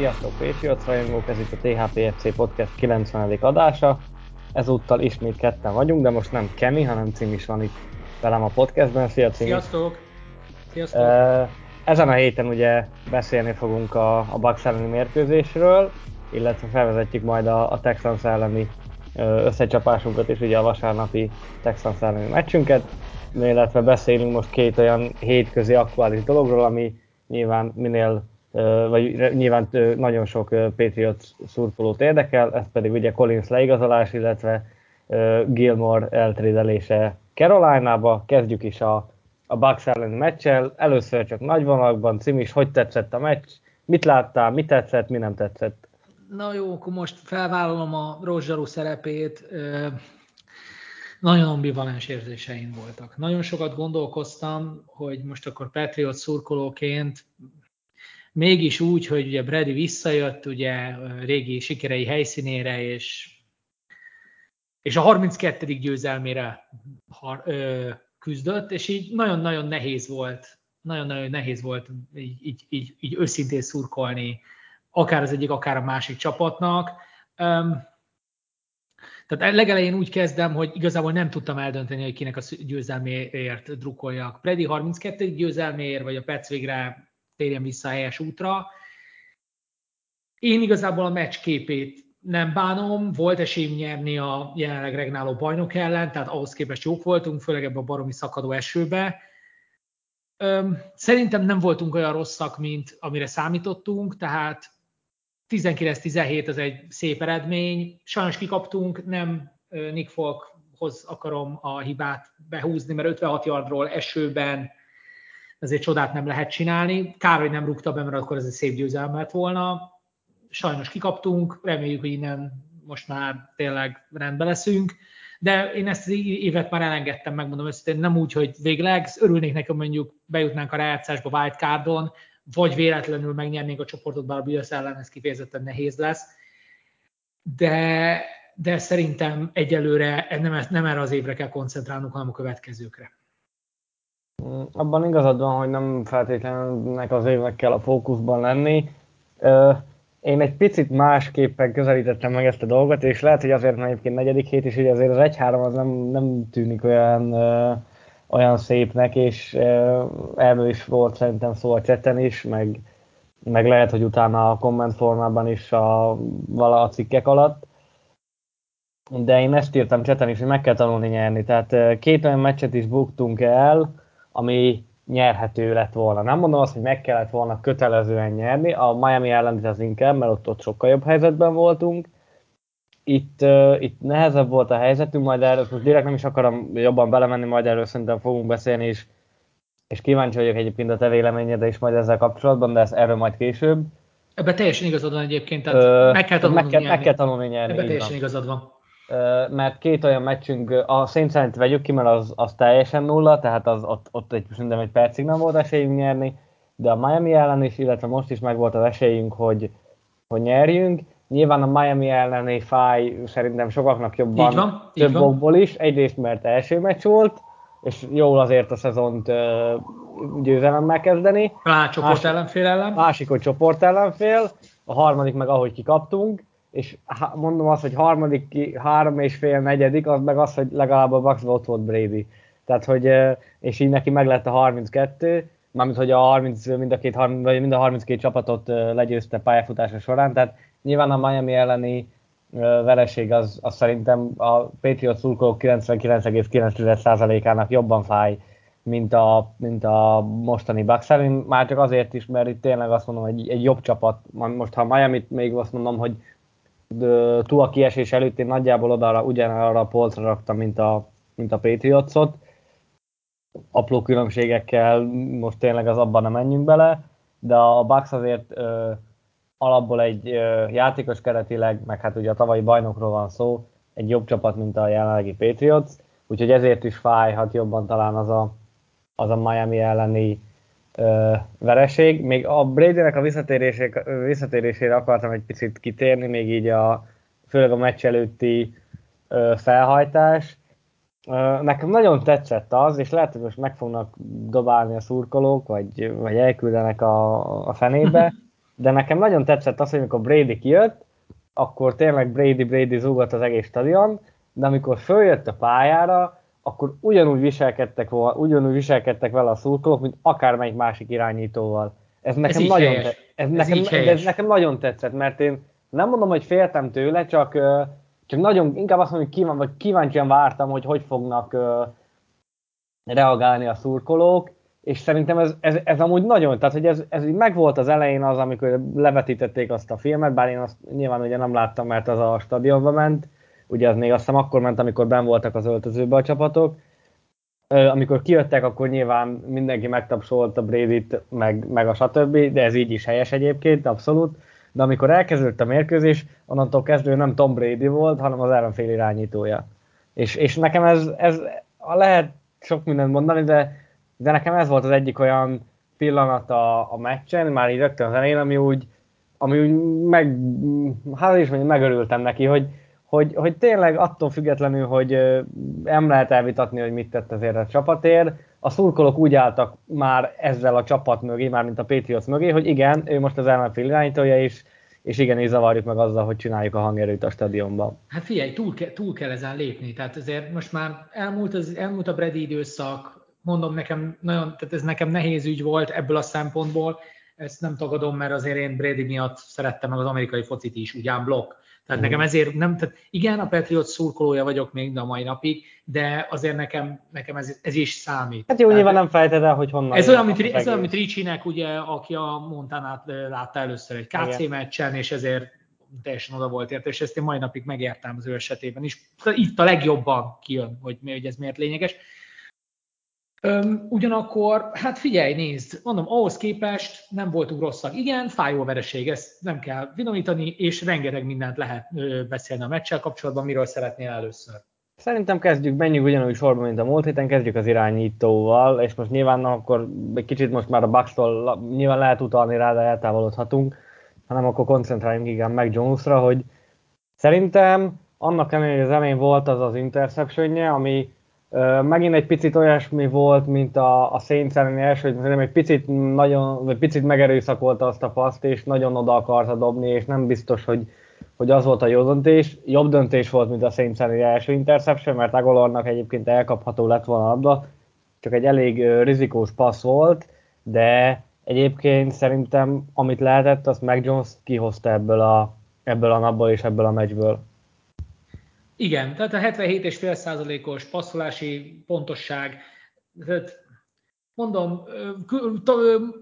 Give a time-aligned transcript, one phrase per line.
[0.00, 3.38] Sziasztok Patriots rajongók, ez itt a THPFC Podcast 90.
[3.40, 3.98] adása.
[4.52, 7.76] Ezúttal ismét ketten vagyunk, de most nem Kemi, hanem Cim is van itt
[8.20, 9.08] velem a podcastben.
[9.08, 9.46] Szia Cim!
[9.46, 9.98] Sziasztok!
[10.72, 11.02] Sziasztok!
[11.84, 15.90] Ezen a héten ugye beszélni fogunk a, a Bucks elleni mérkőzésről,
[16.30, 18.68] illetve felvezetjük majd a, a Texans elleni
[19.44, 21.30] összecsapásunkat is, ugye a vasárnapi
[21.62, 22.82] Texans elleni meccsünket,
[23.34, 26.94] illetve beszélünk most két olyan hétközi aktuális dologról, ami
[27.28, 28.29] nyilván minél
[28.88, 34.66] vagy nyilván nagyon sok Patriots szurkolót érdekel, ez pedig ugye Collins leigazolás, illetve
[35.46, 38.24] Gilmore eltrédelése Caroline-ba.
[38.26, 39.10] Kezdjük is a,
[39.46, 40.72] a Bucks elleni meccsel.
[40.76, 43.48] Először csak nagy vonalakban, Cimis, hogy tetszett a meccs?
[43.84, 45.88] Mit láttál, mi tetszett, mi nem tetszett?
[46.28, 49.48] Na jó, akkor most felvállalom a Rozsarú szerepét.
[51.20, 53.16] Nagyon ambivalens érzéseim voltak.
[53.16, 57.24] Nagyon sokat gondolkoztam, hogy most akkor Patriot szurkolóként
[58.32, 63.36] mégis úgy, hogy ugye Brady visszajött ugye régi sikerei helyszínére, és,
[64.82, 65.66] és a 32.
[65.66, 66.68] győzelmére
[67.08, 73.14] har, ö, küzdött, és így nagyon-nagyon nehéz volt, nagyon-nagyon nehéz volt így, így, így, így
[73.18, 74.40] őszintén szurkolni,
[74.90, 76.90] akár az egyik, akár a másik csapatnak.
[77.38, 77.88] Um,
[79.26, 84.40] tehát legelején úgy kezdem, hogy igazából nem tudtam eldönteni, hogy kinek a győzelméért drukkoljak.
[84.40, 85.34] Brady 32.
[85.34, 87.09] győzelméért, vagy a Pets végre
[87.40, 88.66] térjen vissza a helyes útra.
[90.38, 96.12] Én igazából a meccs képét nem bánom, volt esélyünk nyerni a jelenleg regnáló bajnok ellen,
[96.12, 99.20] tehát ahhoz képest jók voltunk, főleg ebben a baromi szakadó esőbe.
[100.94, 104.70] Szerintem nem voltunk olyan rosszak, mint amire számítottunk, tehát
[105.48, 108.00] 19-17 az egy szép eredmény.
[108.04, 114.70] Sajnos kikaptunk, nem Nick Folkhoz akarom a hibát behúzni, mert 56 yardról esőben
[115.60, 117.14] ezért csodát nem lehet csinálni.
[117.18, 119.80] Kár, hogy nem rúgta be, mert akkor ez egy szép győzelem lett volna.
[120.48, 122.52] Sajnos kikaptunk, reméljük, hogy innen
[122.84, 124.96] most már tényleg rendbe leszünk.
[125.38, 129.76] De én ezt az évet már elengedtem, megmondom őszintén, nem úgy, hogy végleg, örülnék nekem
[129.76, 132.12] mondjuk bejutnánk a rájátszásba wildcardon,
[132.54, 136.24] vagy véletlenül megnyernénk a csoportot, bár a Bills ellen ez kifejezetten nehéz lesz.
[137.42, 143.19] De, de szerintem egyelőre nem, nem erre az évre kell koncentrálnunk, hanem a következőkre.
[144.72, 148.88] Abban igazad van, hogy nem feltétlenül az évnek kell a fókuszban lenni.
[150.20, 154.14] Én egy picit másképpen közelítettem meg ezt a dolgot, és lehet, hogy azért, mert egyébként
[154.14, 157.32] negyedik hét is, hogy azért az 1-3 az nem, nem tűnik olyan,
[158.26, 159.54] olyan szépnek, és
[160.36, 162.80] erről is volt szerintem szó a cseten is, meg,
[163.44, 167.66] meg lehet, hogy utána a komment formában is a, vala a cikkek alatt.
[169.10, 171.44] De én ezt írtam cseten is, hogy meg kell tanulni nyerni.
[171.44, 173.94] Tehát két olyan meccset is buktunk el,
[174.32, 176.22] ami nyerhető lett volna.
[176.22, 180.32] Nem mondom azt, hogy meg kellett volna kötelezően nyerni, a Miami ellen az inkább, mert
[180.32, 182.08] ott, ott sokkal jobb helyzetben voltunk.
[183.04, 187.10] Itt, uh, itt nehezebb volt a helyzetünk, majd erről most direkt nem is akarom jobban
[187.10, 189.06] belemenni, majd erről szerintem fogunk beszélni, és,
[189.88, 193.36] és kíváncsi vagyok egyébként a te véleményedre is majd ezzel kapcsolatban, de ez erről majd
[193.36, 193.84] később.
[194.34, 196.96] Ebben teljesen igazad van egyébként, tehát uh, meg kell tanulni meg kell, nyerni.
[196.96, 197.72] Meg kell tanulni nyerni.
[197.72, 198.18] Ebben teljesen van.
[198.18, 198.79] igazad van
[199.50, 203.84] mert két olyan meccsünk, a Saints vegyük ki, mert az, az teljesen nulla, tehát az,
[203.84, 206.38] ott, ott egy, szerintem egy percig nem volt esélyünk nyerni,
[206.76, 209.70] de a Miami ellen is, illetve most is meg volt az esélyünk, hogy,
[210.28, 211.00] hogy nyerjünk.
[211.28, 215.74] Nyilván a Miami elleni fáj szerintem sokaknak jobban, így van, több okból is.
[215.74, 217.40] Egyrészt, mert első meccs volt,
[217.82, 219.36] és jól azért a szezont uh,
[220.42, 221.52] győzelemmel kezdeni.
[221.62, 222.92] Á, csoport ellenfél ellen.
[222.92, 224.50] Másik, hogy csoport ellenfél.
[224.84, 226.96] A harmadik meg ahogy kikaptunk és
[227.34, 231.44] mondom azt, hogy harmadik, három és fél, negyedik, az meg az, hogy legalább a Bucks
[231.44, 232.26] ott volt Brady.
[232.64, 233.10] Tehát, hogy,
[233.60, 237.60] és így neki meg lett a 32, mármint, hogy a 30, mind a, két, vagy
[237.60, 242.08] mind a 32 csapatot legyőzte pályafutása során, tehát nyilván a Miami elleni
[242.84, 248.38] vereség az, az szerintem a Patriot szurkolók 99,9%-ának jobban fáj,
[248.82, 251.30] mint a, mint a mostani Bucks ellen.
[251.30, 254.84] Már csak azért is, mert itt tényleg azt mondom, hogy egy jobb csapat, most ha
[254.84, 256.16] Miami-t még azt mondom, hogy
[257.42, 262.34] Tua kiesés előtt én nagyjából oda ugyanarra a polcra raktam, mint a, mint a Patriotsot.
[263.70, 265.00] Apró különbségekkel
[265.40, 267.02] most tényleg az abban nem menjünk bele.
[267.38, 268.90] de a Bucks azért ö,
[269.58, 273.64] alapból egy ö, játékos keretileg, meg hát ugye a tavalyi bajnokról van szó,
[273.94, 275.90] egy jobb csapat, mint a jelenlegi Patriots,
[276.26, 278.52] úgyhogy ezért is fájhat jobban talán az a,
[279.14, 280.40] az a Miami elleni
[281.58, 282.24] vereség.
[282.24, 283.20] Még a Brady-nek a
[284.26, 287.06] visszatérésére, akartam egy picit kitérni, még így a,
[287.48, 288.74] főleg a meccs előtti
[289.56, 290.58] felhajtás.
[291.62, 294.14] Nekem nagyon tetszett az, és lehet, hogy most meg fognak
[294.48, 298.32] dobálni a szurkolók, vagy, vagy elküldenek a, a fenébe,
[298.74, 301.04] de nekem nagyon tetszett az, hogy amikor Brady kijött,
[301.54, 304.20] akkor tényleg Brady Brady zúgott az egész stadion,
[304.52, 306.39] de amikor följött a pályára,
[306.70, 311.94] akkor ugyanúgy viselkedtek, ugyanúgy viselkedtek vele a szurkolók, mint akármelyik másik irányítóval.
[312.22, 316.08] Ez nekem, ez nagyon, te, ez, ez, nekem, ez nekem nagyon tetszett, mert én nem
[316.08, 317.52] mondom, hogy féltem tőle, csak,
[318.26, 321.56] csak nagyon, inkább azt mondom, hogy kíván, vagy kíváncsian vártam, hogy hogy fognak
[323.04, 324.50] reagálni a szurkolók,
[324.80, 328.38] és szerintem ez, ez, ez amúgy nagyon, tehát hogy ez, ez megvolt az elején az,
[328.38, 332.38] amikor levetítették azt a filmet, bár én azt nyilván ugye nem láttam, mert az a
[332.38, 333.28] stadionba ment,
[333.70, 336.78] ugye az még azt hiszem akkor ment, amikor ben voltak az öltözőbe a csapatok,
[337.68, 342.90] amikor kijöttek, akkor nyilván mindenki megtapsolt a Brady-t, meg, meg a stb., de ez így
[342.90, 344.38] is helyes egyébként, abszolút.
[344.72, 349.66] De amikor elkezdődött a mérkőzés, onnantól kezdve nem Tom Brady volt, hanem az ellenfél irányítója.
[350.14, 351.40] És, és nekem ez, ez
[351.78, 353.76] lehet sok mindent mondani, de,
[354.16, 355.60] de nekem ez volt az egyik olyan
[355.96, 358.86] pillanat a, a meccsen, már így rögtön az elején, ami úgy,
[359.38, 360.36] ami úgy meg,
[361.14, 362.68] hát is mondjam, megörültem neki, hogy,
[363.10, 365.18] hogy, hogy tényleg attól függetlenül, hogy
[365.84, 370.76] nem lehet elvitatni, hogy mit tett azért a csapatért, a szurkolók úgy álltak már ezzel
[370.76, 374.44] a csapat mögé, már mint a Patriots mögé, hogy igen, ő most az ellenfél irányítója
[374.44, 374.64] is,
[375.02, 377.98] és igen, és zavarjuk meg azzal, hogy csináljuk a hangerőt a stadionban.
[378.08, 382.08] Hát figyelj, túl, ke, túl kell ezen lépni, tehát azért most már elmúlt, az, elmúlt
[382.08, 386.98] a Brady időszak, mondom nekem, nagyon, tehát ez nekem nehéz ügy volt ebből a szempontból,
[387.36, 391.24] ezt nem tagadom, mert azért én Brady miatt szerettem meg az amerikai focit is, ugyan
[391.24, 391.52] blokk,
[391.90, 396.26] tehát nekem ezért nem, tehát igen, a Patriot szurkolója vagyok még a mai napig, de
[396.30, 398.44] azért nekem, nekem ez, ez is számít.
[398.48, 399.96] Hát jó, tehát, nyilván nem fejted el, hogy honnan.
[399.96, 404.38] Ez olyan, mint, ez olyan, mint Ricsinek, ugye, aki a Montanát látta először egy KC
[404.38, 404.50] igen.
[404.50, 405.44] meccsen, és ezért
[406.02, 409.00] teljesen oda volt érte, és ezt én mai napig megértem az ő esetében is.
[409.34, 411.94] Itt a legjobban kijön, hogy, hogy ez miért lényeges.
[413.42, 417.94] Öm, ugyanakkor, hát figyelj, nézd, mondom, ahhoz képest nem voltunk rosszak.
[417.94, 422.68] Igen, fájó a vereség, ezt nem kell vinomítani, és rengeteg mindent lehet ö, beszélni a
[422.68, 424.54] meccsel kapcsolatban, miről szeretnél először.
[424.96, 429.44] Szerintem kezdjük, menjünk ugyanúgy sorba, mint a múlt héten, kezdjük az irányítóval, és most nyilván
[429.44, 431.14] akkor egy kicsit most már a bucks
[431.68, 433.76] nyilván lehet utalni rá, de eltávolodhatunk,
[434.26, 436.44] hanem akkor koncentráljunk igen meg Jonesra, hogy
[437.14, 441.12] szerintem annak ellenére, hogy az elején volt az az interceptionje, ami
[441.82, 446.78] Megint egy picit olyasmi volt, mint a, a Saints első, hogy egy picit, nagyon, vagy
[446.78, 450.90] picit megerőszakolta azt a paszt, és nagyon oda akarta dobni, és nem biztos, hogy,
[451.36, 452.58] hogy az volt a jó döntés.
[452.64, 457.64] Jobb döntés volt, mint a Saints első interception, mert Agolornak egyébként elkapható lett volna a
[458.20, 460.28] csak egy elég rizikós passz volt,
[460.62, 466.64] de egyébként szerintem amit lehetett, azt Mac Jones kihozta ebből a, ebből a napból és
[466.64, 467.38] ebből a meccsből.
[468.80, 472.60] Igen, tehát a 77,5%-os passzolási pontosság,
[473.26, 473.64] tehát
[474.34, 474.84] mondom,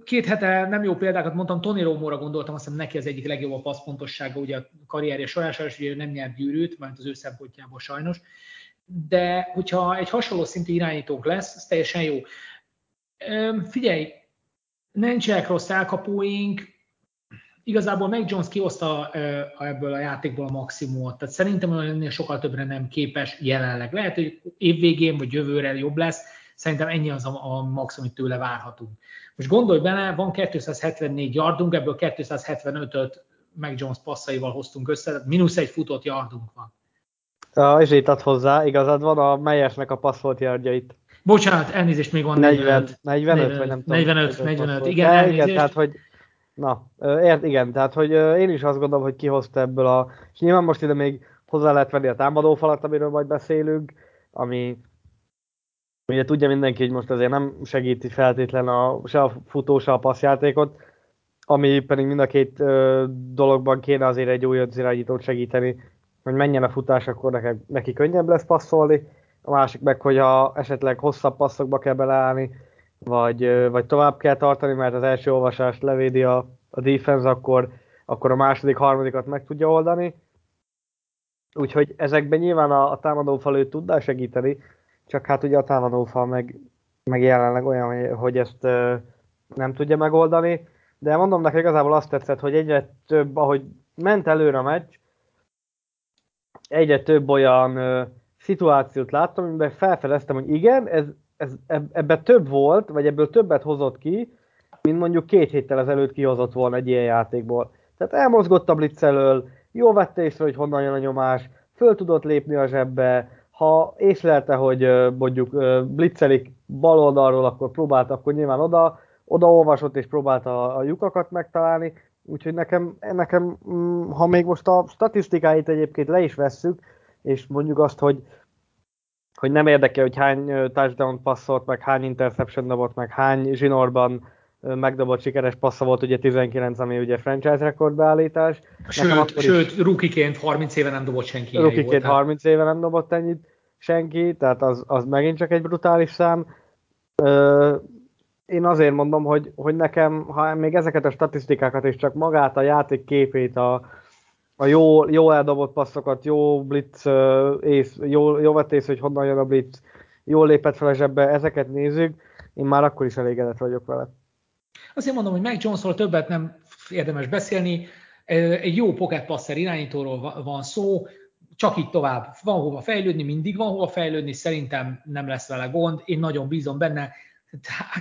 [0.05, 3.52] két hete nem jó példákat mondtam, Tony Romóra gondoltam, azt hiszem neki az egyik legjobb
[3.52, 7.79] a passzpontossága ugye a karrierje során, és ugye nem nyert gyűrűt, mert az ő szempontjából
[7.79, 8.20] sajnos.
[8.84, 12.20] De hogyha egy hasonló szintű irányítónk lesz, ez teljesen jó.
[13.70, 14.12] Figyelj,
[14.93, 16.62] nincsenek rossz elkapóink,
[17.69, 19.10] igazából meg Jones kihozta
[19.58, 23.93] ebből a játékból a maximumot, tehát szerintem ennél sokkal többre nem képes jelenleg.
[23.93, 26.22] Lehet, hogy évvégén vagy jövőre jobb lesz,
[26.55, 28.91] szerintem ennyi az a, a maximum, amit tőle várhatunk.
[29.37, 35.56] Most gondolj bele, van 274 yardunk, ebből 275-öt meg Jones passzaival hoztunk össze, tehát mínusz
[35.56, 36.72] egy futott yardunk van.
[37.65, 40.96] A, és itt ad hozzá, igazad van, a Meyesnek a passzolt yardjait.
[41.22, 42.98] Bocsánat, elnézést, még van 45.
[43.03, 44.46] 45, 45 vagy nem 45, tudom.
[44.46, 45.34] 45, 45, igen, elnézést.
[45.34, 45.93] igen, tehát hogy
[46.58, 50.08] Na, ért, igen, tehát hogy én is azt gondolom, hogy kihozta ebből a...
[50.32, 53.93] És nyilván most ide még hozzá lehet venni a támadófalat, amiről majd beszélünk,
[54.31, 54.79] ami
[56.06, 59.98] ugye tudja mindenki, hogy most azért nem segíti feltétlen a, se a futó, se a
[59.98, 60.77] passzjátékot,
[61.41, 65.82] ami pedig mind a két ö, dologban kéne azért egy új irányítót segíteni,
[66.22, 69.08] hogy menjen a futás, akkor neki, neki könnyebb lesz passzolni,
[69.43, 72.50] a másik meg, hogy ha esetleg hosszabb passzokba kell beleállni,
[72.98, 77.69] vagy, vagy tovább kell tartani, mert az első olvasást levédi a, a defense, akkor,
[78.05, 80.14] akkor a második, harmadikat meg tudja oldani.
[81.55, 84.58] Úgyhogy ezekben nyilván a, a támadófal ő tudná segíteni,
[85.06, 86.60] csak hát ugye a támadófal meg,
[87.05, 88.94] meg jelenleg olyan, hogy ezt ö,
[89.55, 90.69] nem tudja megoldani.
[90.98, 93.64] de mondom neked igazából azt tetszett, hogy egyre több, ahogy
[93.94, 94.94] ment előre a meccs,
[96.69, 98.02] egyre több olyan ö,
[98.38, 101.05] szituációt láttam, amiben felfedeztem, hogy igen, ez,
[101.38, 101.54] ez,
[101.92, 104.32] ebbe több volt, vagy ebből többet hozott ki,
[104.82, 107.70] mint mondjuk két héttel ezelőtt kihozott volna egy ilyen játékból.
[107.96, 112.24] Tehát elmozgott a blitz elől, jól vette észre, hogy honnan jön a nyomás, föl tudott
[112.24, 115.48] lépni a zsebbe, ha észlelte, hogy mondjuk
[115.84, 121.92] blitzelik bal oldalról, akkor próbálta, akkor nyilván oda, oda olvasott és próbálta a lyukakat megtalálni,
[122.24, 126.80] úgyhogy nekem, nekem, mm, ha még most a statisztikáit egyébként le is vesszük,
[127.22, 128.22] és mondjuk azt, hogy,
[129.38, 134.28] hogy nem érdekel, hogy hány touchdown passzolt, meg hány interception dobott, meg hány zsinórban
[134.60, 138.60] megdobott sikeres passza volt, ugye 19, ami ugye franchise rekordbeállítás.
[138.88, 141.56] Sőt, sőt rukiként 30 éve nem dobott senki.
[141.56, 146.46] Rukiként 30 éve nem dobott ennyit senki, tehát az, az megint csak egy brutális szám.
[147.22, 147.74] Ö,
[148.46, 152.62] én azért mondom, hogy, hogy nekem, ha még ezeket a statisztikákat és csak magát a
[152.62, 153.80] játék képét, a,
[154.60, 157.06] a jó, jó eldobott passzokat, jó blitz,
[157.60, 159.82] ész, jó, jó vetész, hogy honnan jön a blitz,
[160.24, 162.22] jól lépett fel a zsebbe, ezeket nézzük,
[162.55, 164.08] én már akkor is elégedett vagyok vele.
[164.94, 166.56] Azért mondom, hogy Mike Jonesról többet nem
[166.88, 167.86] érdemes beszélni.
[168.24, 171.06] Egy jó pocket passer irányítóról van szó,
[171.56, 172.34] csak így tovább.
[172.43, 176.79] Van hova fejlődni, mindig van hova fejlődni, szerintem nem lesz vele gond, én nagyon bízom
[176.79, 177.10] benne.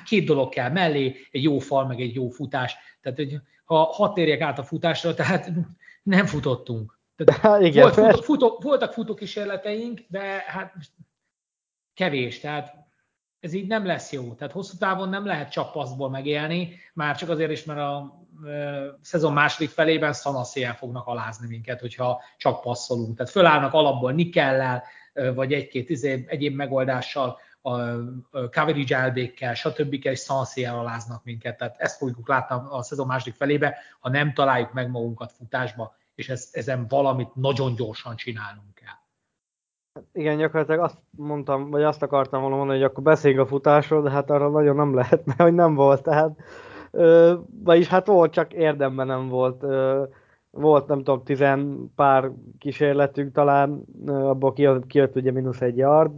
[0.06, 2.76] Két dolog kell mellé, egy jó fal, meg egy jó futás.
[3.02, 5.52] Tehát, hogy ha hat térjek át a futásra, tehát
[6.08, 7.00] nem futottunk.
[7.16, 10.74] Tehát Igen, volt, futó, futó, voltak futókísérleteink, de hát
[11.94, 12.74] kevés, tehát
[13.40, 14.34] ez így nem lesz jó.
[14.34, 18.26] Tehát hosszú távon nem lehet csak passzból megélni, már csak azért is, mert a
[19.02, 23.18] szezon második felében szanaszéjel fognak alázni minket, hogyha csak passzolunk.
[23.18, 24.84] Tehát fölállnak alapból nikellel,
[25.34, 29.94] vagy egy-két izé, egyéb megoldással, a coverage elbékkel, stb.
[30.02, 31.58] és szanaszéjel aláznak minket.
[31.58, 36.30] Tehát ezt fogjuk látni a szezon második felébe, ha nem találjuk meg magunkat futásba, és
[36.30, 38.96] ez, ezen valamit nagyon gyorsan csinálnunk kell.
[40.14, 44.10] Igen, gyakorlatilag azt mondtam, vagy azt akartam volna mondani, hogy akkor beszéljünk a futásról, de
[44.10, 46.40] hát arra nagyon nem lehet, mert hogy nem volt, tehát
[46.92, 49.64] ö, vagyis hát volt, csak érdemben nem volt.
[49.64, 50.04] Ö,
[50.50, 56.12] volt, nem tudom, tizen pár kísérletünk talán, abból kijött, kijött ugye mínusz egy yard.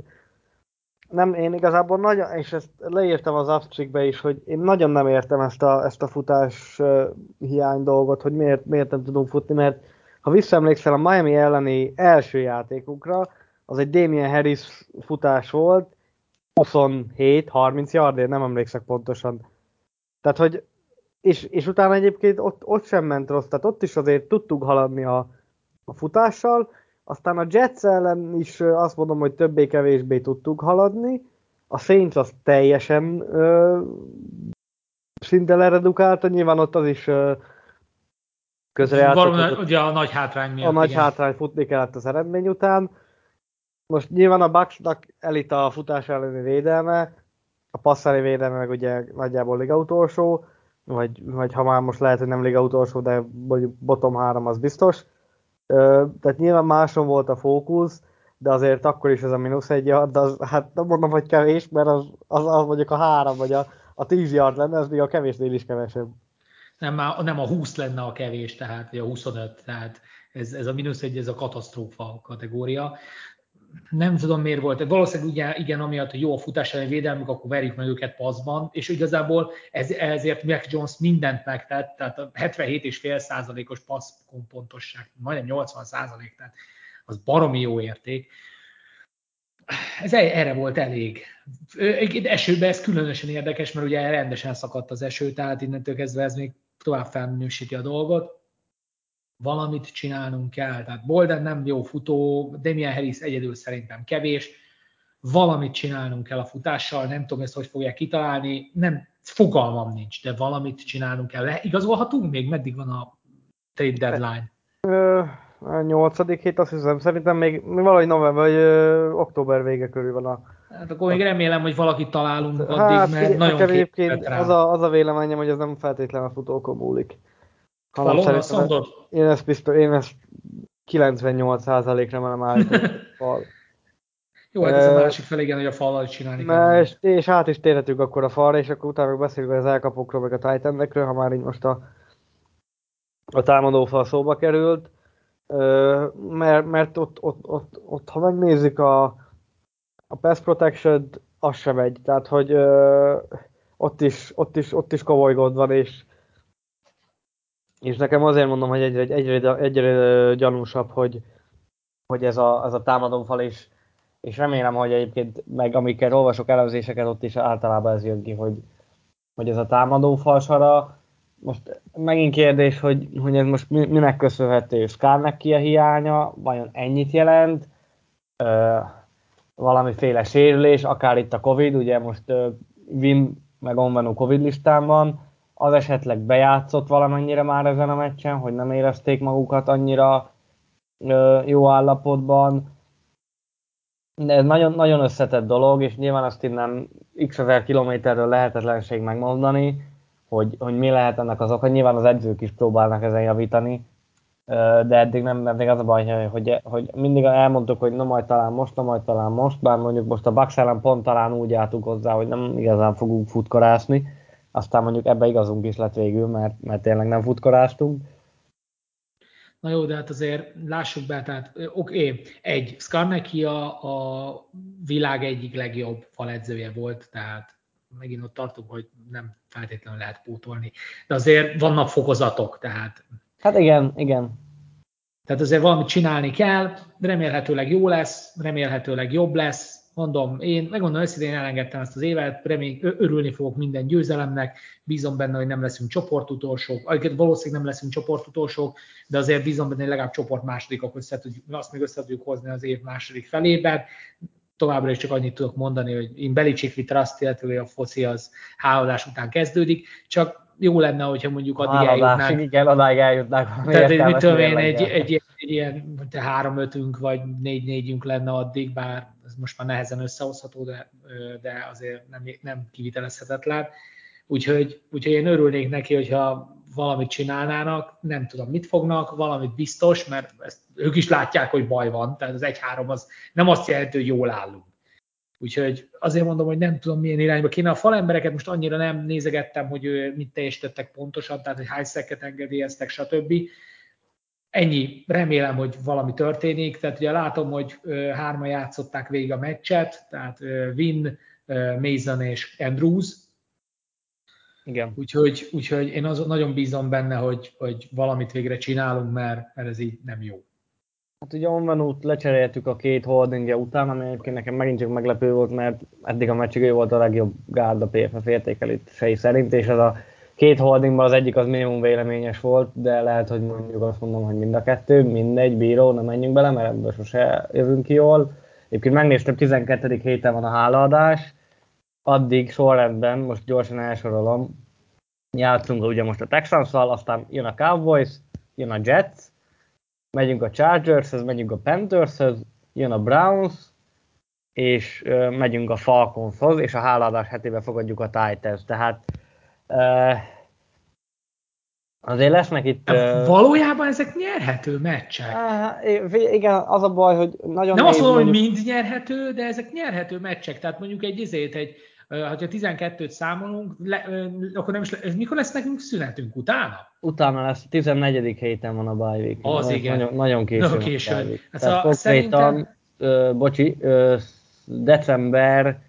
[1.10, 5.40] Nem, én igazából nagyon, és ezt leírtam az abstrikbe is, hogy én nagyon nem értem
[5.40, 6.82] ezt a, ezt a futás
[7.40, 9.86] hiány dolgot, hogy miért, miért nem tudunk futni, mert
[10.22, 13.28] ha visszaemlékszel a Miami elleni első játékunkra,
[13.66, 15.96] az egy Damien Harris futás volt,
[16.62, 19.48] 27-30 yardért, nem emlékszek pontosan.
[20.22, 20.64] Tehát, hogy
[21.22, 25.04] és, és utána egyébként ott, ott sem ment rossz, tehát ott is azért tudtuk haladni
[25.04, 25.28] a,
[25.84, 26.70] a futással,
[27.10, 31.22] aztán a Jets ellen is azt mondom, hogy többé-kevésbé tudtuk haladni,
[31.68, 33.82] a Saints az teljesen ö,
[35.22, 37.32] szinte leredukálta, nyilván ott az is ö,
[38.74, 39.58] közrejátszott.
[39.58, 40.70] Ugye a nagy hátrány miatt.
[40.70, 41.02] A nagy igen.
[41.02, 42.90] hátrány futni kellett az eredmény után,
[43.86, 47.14] most nyilván a Bucksnak elit a futás elleni védelme,
[47.72, 50.46] a passzali védelme meg ugye nagyjából liga utolsó,
[50.84, 54.58] vagy, vagy ha már most lehet, hogy nem liga utolsó, de mondjuk bottom 3 az
[54.58, 55.06] biztos.
[56.22, 58.02] Tehát nyilván máson volt a fókusz,
[58.38, 61.70] de azért akkor is ez a mínusz egy yard, az, hát nem mondom, hogy kevés,
[61.70, 65.00] mert az, az, az mondjuk a három vagy a, a 10 yard lenne, az még
[65.00, 66.08] a kevésnél is kevesebb.
[66.78, 70.02] Nem, nem a 20 lenne a kevés, tehát vagy a 25, tehát
[70.34, 72.98] ez, ez a mínusz egy, ez a katasztrófa kategória
[73.90, 77.50] nem tudom miért volt, valószínűleg ugye, igen, amiatt, hogy jó a futás elleni védelmük, akkor
[77.50, 83.70] verjük meg őket passzban, és igazából ez, ezért Mac Jones mindent megtett, tehát a 77,5
[83.70, 84.12] os passz
[84.50, 86.54] pontosság, majdnem 80 százalék, tehát
[87.06, 88.32] az baromi jó érték.
[90.02, 91.24] Ez erre volt elég.
[92.24, 96.52] Esőben ez különösen érdekes, mert ugye rendesen szakadt az eső, tehát innentől kezdve ez még
[96.84, 98.39] tovább felminősíti a dolgot
[99.44, 100.84] valamit csinálnunk kell.
[100.84, 104.50] Tehát Bolden nem jó futó, Damian Harris egyedül szerintem kevés,
[105.20, 110.34] valamit csinálnunk kell a futással, nem tudom ezt, hogy fogják kitalálni, nem, fogalmam nincs, de
[110.38, 111.48] valamit csinálnunk kell.
[111.62, 112.50] Igazolhatunk még?
[112.50, 113.18] Meddig van a
[113.74, 114.52] trade deadline?
[114.88, 115.22] Ö,
[115.60, 120.26] a nyolcadik hét, azt hiszem, szerintem még valahogy november vagy ö, október vége körül van
[120.26, 120.42] a...
[120.70, 124.82] Hát akkor még remélem, hogy valakit találunk addig, hát, mert nagyon egyébként az a, az
[124.82, 127.18] a véleményem, hogy ez nem feltétlenül a futókon múlik.
[127.92, 128.86] Falon, azt mondod?
[129.10, 130.12] Én ezt biztos, én ezt
[130.92, 132.90] 98%-ra merem állítani.
[133.18, 133.44] fal.
[134.52, 136.82] Jó, hát ez a másik fel, igen, hogy a fallal csinálni kell.
[136.82, 140.34] És, és át is térhetünk akkor a falra, és akkor utána beszélünk az elkapokról, meg
[140.34, 141.82] a titan ha már így most a,
[143.26, 144.90] a támadó fal szóba került.
[146.30, 149.04] Mert, mert ott, ott, ott, ott, ha megnézzük a,
[150.08, 151.98] a pass protection az sem megy.
[152.04, 152.54] Tehát, hogy
[153.78, 156.04] ott is, ott is, ott is komoly gond van, és
[157.80, 161.22] És nekem azért mondom, hogy egyre, egyre, egyre gyanúsabb, hogy,
[162.06, 163.70] hogy ez a, ez a támadófal is,
[164.22, 168.54] és remélem, hogy egyébként meg amikkel olvasok elemzéseket, ott is általában ez jön ki, hogy,
[169.36, 171.00] hogy ez a támadófal sara,
[171.42, 174.86] most megint kérdés, hogy, hogy ez most minek köszönhető?
[174.86, 176.34] Skarnek ki a hiánya?
[176.36, 177.68] Vajon ennyit jelent?
[178.44, 178.78] Ö,
[179.56, 182.48] valamiféle sérülés, akár itt a Covid, ugye most ö,
[182.92, 185.20] Vin meg Onvenu Covid listán van,
[185.62, 190.32] az esetleg bejátszott valamennyire már ezen a meccsen, hogy nem érezték magukat annyira
[191.46, 192.78] jó állapotban.
[194.16, 196.90] De ez nagyon, nagyon összetett dolog, és nyilván azt innen
[197.28, 199.88] x ezer kilométerről lehetetlenség megmondani,
[200.30, 201.68] hogy, hogy mi lehet ennek az oka.
[201.68, 203.86] Nyilván az edzők is próbálnak ezen javítani,
[204.86, 208.52] de eddig nem, eddig az a baj, hogy, hogy mindig elmondtuk, hogy na majd talán
[208.52, 211.84] most, na majd talán most, bár mondjuk most a Bucks ellen pont talán úgy álltunk
[211.84, 214.08] hozzá, hogy nem igazán fogunk futkorászni,
[214.52, 218.02] aztán mondjuk ebbe igazunk is lett végül, mert, mert tényleg nem futkoráztunk.
[219.60, 224.46] Na jó, de hát azért lássuk be, tehát oké, egy, Skarneki a, a
[224.86, 227.58] világ egyik legjobb faledzője volt, tehát
[228.00, 230.72] megint ott tartunk, hogy nem feltétlenül lehet pótolni.
[231.08, 233.04] De azért vannak fokozatok, tehát...
[233.40, 234.40] Hát igen, igen.
[235.26, 239.79] Tehát azért valamit csinálni kell, remélhetőleg jó lesz, remélhetőleg jobb lesz.
[240.00, 245.38] Mondom, én megmondom őszintén, elengedtem ezt az évet, remény, örülni fogok minden győzelemnek, bízom benne,
[245.38, 248.78] hogy nem leszünk csoportutolsók, Azért valószínűleg nem leszünk csoportutolsók,
[249.08, 252.50] de azért bízom benne, hogy legalább csoport másodikok össze tudjuk, azt még össze tudjuk hozni
[252.50, 253.82] az év második felében
[254.58, 259.06] továbbra is csak annyit tudok mondani, hogy én Belicsikli Trust, illetve a foci az háladás
[259.06, 262.42] után kezdődik, csak jó lenne, hogyha mondjuk addig eljutnánk.
[262.42, 263.72] Igen, odáig eljutnánk.
[263.72, 268.32] Tehát mit tudom én, egy, egy, egy, egy ilyen három ötünk vagy négy négyünk lenne
[268.32, 270.92] addig, bár ez most már nehezen összehozható, de,
[271.42, 273.68] de azért nem, nem kivitelezhetetlen.
[274.28, 280.34] Úgyhogy, úgyhogy én örülnék neki, hogyha valamit csinálnának, nem tudom, mit fognak, valamit biztos, mert
[280.40, 284.08] ezt ők is látják, hogy baj van, tehát az 1-3 az nem azt jelenti, hogy
[284.08, 284.64] jól állunk.
[285.38, 287.70] Úgyhogy azért mondom, hogy nem tudom, milyen irányba kéne.
[287.70, 292.90] A falembereket most annyira nem nézegettem, hogy mit teljesítettek pontosan, tehát hogy hány szeket engedélyeztek,
[292.90, 293.34] stb.
[294.50, 296.78] Ennyi, remélem, hogy valami történik.
[296.78, 297.80] Tehát ugye látom, hogy
[298.14, 300.40] hárma játszották végig a meccset, tehát
[300.76, 301.18] Win,
[301.80, 303.30] Mason és Andrews,
[304.70, 304.94] igen.
[304.96, 309.80] Úgyhogy, úgyhogy én az, nagyon bízom benne, hogy, hogy valamit végre csinálunk, mert, mert ez
[309.80, 310.44] így nem jó.
[311.20, 315.52] Hát ugye Onvenút lecseréltük a két holdingja után, ami egyébként nekem megint csak meglepő volt,
[315.52, 319.98] mert eddig a meccsig ő volt a legjobb gárda PFF értékelítései szerint, és ez a
[320.40, 324.36] két holdingban az egyik az minimum véleményes volt, de lehet, hogy mondjuk azt mondom, hogy
[324.36, 328.32] mind a kettő, mindegy, bíró, nem menjünk bele, mert ebből sose jövünk ki jól.
[328.68, 330.00] Egyébként megnéztem, 12.
[330.04, 331.34] héten van a hálaadás,
[332.04, 334.68] addig sorrendben, most gyorsan elsorolom,
[335.38, 338.16] játszunk ugye most a texans aztán jön a Cowboys,
[338.56, 339.20] jön a Jets,
[340.18, 343.54] megyünk a Chargershez, megyünk a Panthershez, jön a Browns,
[344.54, 348.66] és megyünk a Falconshoz, és a háladás hetében fogadjuk a Titans.
[348.66, 349.04] Tehát
[352.02, 352.90] azért lesznek itt...
[352.90, 355.36] Uh, Valójában ezek nyerhető meccsek.
[356.32, 360.20] Igen, az a baj, hogy nagyon Nem azt mondom, hogy mind nyerhető, de ezek nyerhető
[360.20, 360.60] meccsek.
[360.60, 361.76] Tehát mondjuk egy izét, egy
[362.10, 364.06] ha 12-t számolunk, le,
[364.54, 366.36] akkor nem is, le, mikor lesz nekünk szünetünk?
[366.36, 366.76] Utána?
[367.00, 368.38] Utána lesz, 14.
[368.38, 369.38] héten van a bye week.
[369.42, 369.98] Az nagyon, igen.
[369.98, 370.70] Nagyon, nagyon későn.
[370.70, 371.40] Nagyon későn.
[371.52, 372.76] Hát Tehát a, szerintem...
[372.98, 374.16] ö, bocsi, ö,
[374.66, 375.80] december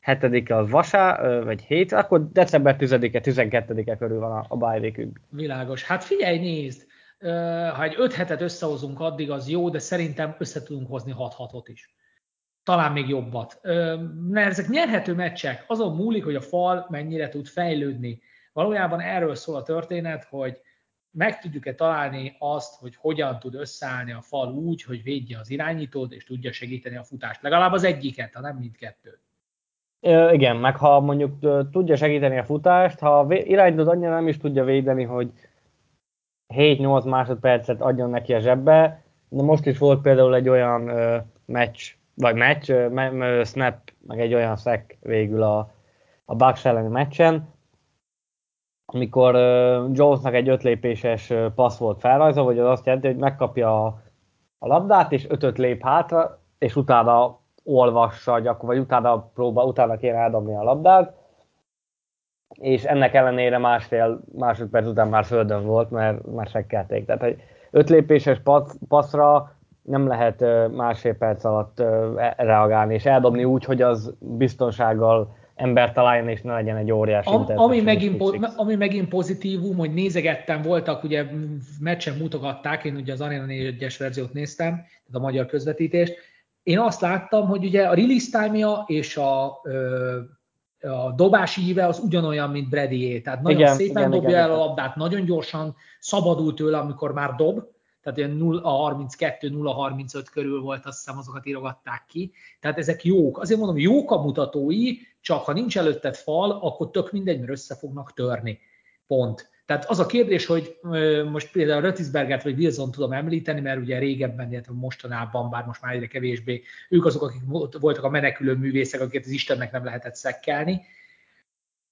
[0.00, 5.84] 7 az vasá, vagy 7, akkor december 10-e, 12-e körül van a, a week Világos.
[5.84, 6.86] Hát figyelj, nézd,
[7.74, 11.94] ha egy 5 hetet összehozunk addig, az jó, de szerintem össze tudunk hozni 6-6-ot is
[12.62, 13.60] talán még jobbat.
[14.28, 18.20] Mert ezek nyerhető meccsek, azon múlik, hogy a fal mennyire tud fejlődni.
[18.52, 20.60] Valójában erről szól a történet, hogy
[21.10, 26.12] meg tudjuk-e találni azt, hogy hogyan tud összeállni a fal úgy, hogy védje az irányítót,
[26.12, 27.42] és tudja segíteni a futást.
[27.42, 29.20] Legalább az egyiket, ha nem mindkettőt.
[30.32, 31.38] Igen, meg ha mondjuk
[31.70, 35.32] tudja segíteni a futást, ha a irányítót annyira nem is tudja védeni, hogy
[36.54, 40.90] 7-8 másodpercet adjon neki a zsebbe, de most is volt például egy olyan
[41.44, 45.72] meccs, vagy meccs, me, snap, meg egy olyan szek végül a,
[46.24, 47.48] a Bucks elleni meccsen,
[48.92, 53.84] amikor uh, Jonesnak egy ötlépéses uh, passz volt felrajzolva, hogy az azt jelenti, hogy megkapja
[53.84, 54.02] a,
[54.58, 57.39] a labdát, és ötöt lép hátra, és utána
[57.74, 61.14] olvassa, gyakor, vagy utána próbál, utána kéne eldobni a labdát,
[62.60, 67.06] és ennek ellenére másfél másodperc után már földön volt, mert már sekkelték.
[67.06, 73.64] Tehát egy ötlépéses passz, passzra nem lehet másfél perc alatt e, reagálni, és eldobni úgy,
[73.64, 78.74] hogy az biztonsággal ember találjon, és ne legyen egy óriási Am, ami, megint, po- ami
[78.74, 81.24] megint pozitívum, hogy nézegettem, voltak, ugye
[81.80, 86.29] meccsen mutogatták, én ugye az Arena 4-es verziót néztem, tehát a magyar közvetítést,
[86.70, 89.44] én azt láttam, hogy ugye a release time és a,
[90.80, 93.20] a dobási íve az ugyanolyan, mint Bradyé.
[93.20, 97.12] Tehát nagyon igen, szépen igen, dobja igen, el a labdát, nagyon gyorsan szabadul tőle, amikor
[97.12, 97.62] már dob,
[98.02, 102.32] tehát ilyen 0 a 32, 0 35 körül volt, azt hiszem azokat írogatták ki.
[102.60, 103.38] Tehát ezek jók.
[103.38, 107.74] Azért mondom, jók a mutatói, csak ha nincs előtted fal, akkor tök mindegy, mert össze
[107.74, 108.58] fognak törni.
[109.06, 109.49] Pont.
[109.70, 110.78] Tehát az a kérdés, hogy
[111.30, 115.94] most például Rötisbergert vagy Wilson tudom említeni, mert ugye régebben, illetve mostanában, bár most már
[115.94, 117.40] egyre kevésbé, ők azok, akik
[117.80, 120.80] voltak a menekülő művészek, akiket az Istennek nem lehetett szekkelni,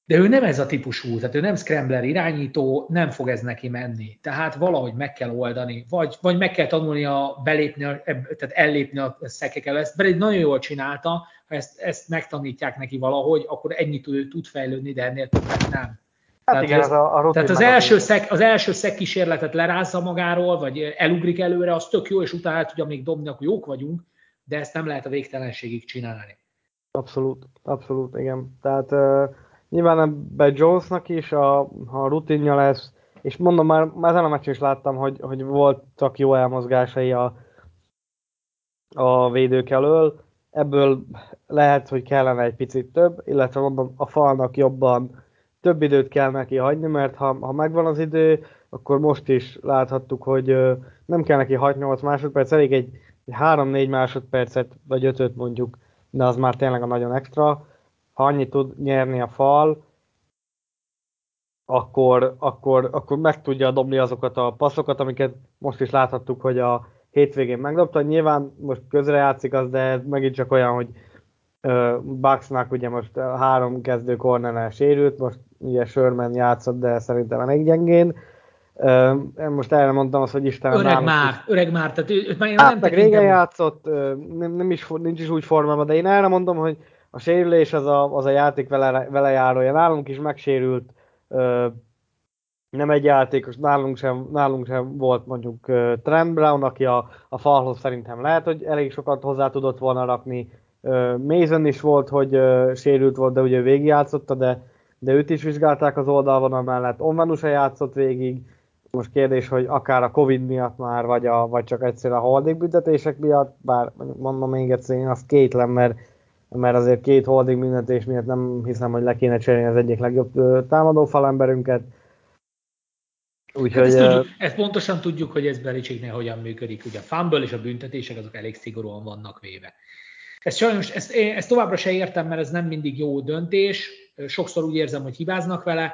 [0.04, 3.68] de ő nem ez a típusú, tehát ő nem scrambler irányító, nem fog ez neki
[3.68, 4.18] menni.
[4.22, 9.78] Tehát valahogy meg kell oldani, vagy, vagy meg kell tanulnia belépni, tehát ellépni a szekekkel.
[9.78, 14.46] Ezt Brady nagyon jól csinálta, ha ezt, ezt megtanítják neki valahogy, akkor ennyit tud, tud
[14.46, 16.06] fejlődni, de ennél többet nem.
[16.48, 20.00] Hát tehát igen, ez a, a Tehát az első, szek, az első szek kísérletet lerázza
[20.00, 23.66] magáról, vagy elugrik előre, az tök jó, és utána el tudja még dobni, akkor jók
[23.66, 24.00] vagyunk,
[24.44, 26.37] de ezt nem lehet a végtelenségig csinálni.
[26.90, 28.58] Abszolút, abszolút, igen.
[28.62, 29.34] Tehát uh,
[29.68, 34.61] nyilván ebben Jonesnak is, a, a rutinja lesz, és mondom már, ezen a meccsen is
[34.61, 37.37] láttam, hogy, hogy voltak jó elmozgásai a,
[38.94, 41.04] a védők elől, ebből
[41.46, 45.26] lehet, hogy kellene egy picit több, illetve mondom, a falnak jobban
[45.68, 50.22] több időt kell neki hagyni, mert ha, ha megvan az idő, akkor most is láthattuk,
[50.22, 50.46] hogy
[51.07, 52.90] nem kell neki 6-8 másodperc, elég egy
[53.26, 55.78] 3-4 másodpercet, vagy 5 mondjuk,
[56.11, 57.66] de az már tényleg a nagyon extra.
[58.12, 59.85] Ha annyit tud nyerni a fal,
[61.64, 66.87] akkor, akkor, akkor meg tudja dobni azokat a passzokat, amiket most is láthattuk, hogy a
[67.11, 68.02] hétvégén megdobta.
[68.02, 70.88] Nyilván most közrejátszik az, de megint csak olyan, hogy
[72.02, 78.14] Bucksnak ugye most három kezdő kornernel sérült, most ugye Sherman játszott, de szerintem elég gyengén.
[79.40, 81.44] Én most erre mondtam azt, hogy Isten Öreg már, is.
[81.47, 83.85] öreg már, tehát őt már én hát, nem meg régen játszott,
[84.38, 86.77] nem, nem is, nincs is úgy formában, de én erre mondom, hogy
[87.11, 89.73] a sérülés az a, az a játék vele, vele járója.
[89.73, 90.90] Nálunk is megsérült,
[92.71, 95.64] nem egy játékos, nálunk sem, nálunk sem volt mondjuk
[96.03, 100.51] Trent Brown, aki a, a falhoz szerintem lehet, hogy elég sokat hozzá tudott volna rakni.
[101.27, 102.40] Mason is volt, hogy
[102.75, 104.62] sérült volt, de ugye végigjátszotta, de
[104.98, 107.00] de őt is vizsgálták az oldalvonal mellett.
[107.00, 108.42] Onvanu se játszott végig.
[108.90, 112.58] Most kérdés, hogy akár a Covid miatt már, vagy, a, vagy csak egyszerűen a holding
[112.58, 115.98] büntetések miatt, bár mondom még egyszer, én azt kétlem, mert,
[116.48, 120.32] mert azért két holding büntetés miatt nem hiszem, hogy le kéne cserélni az egyik legjobb
[120.68, 121.82] támadó falemberünket.
[123.54, 126.84] Úgyhogy, hát ezt, tudjuk, ezt pontosan tudjuk, hogy ez Belicsiknél hogyan működik.
[126.84, 129.74] Ugye a fumble és a büntetések azok elég szigorúan vannak véve.
[130.38, 133.90] Ezt sajnos, ezt, ezt továbbra se értem, mert ez nem mindig jó döntés.
[134.26, 135.92] Sokszor úgy érzem, hogy hibáznak vele,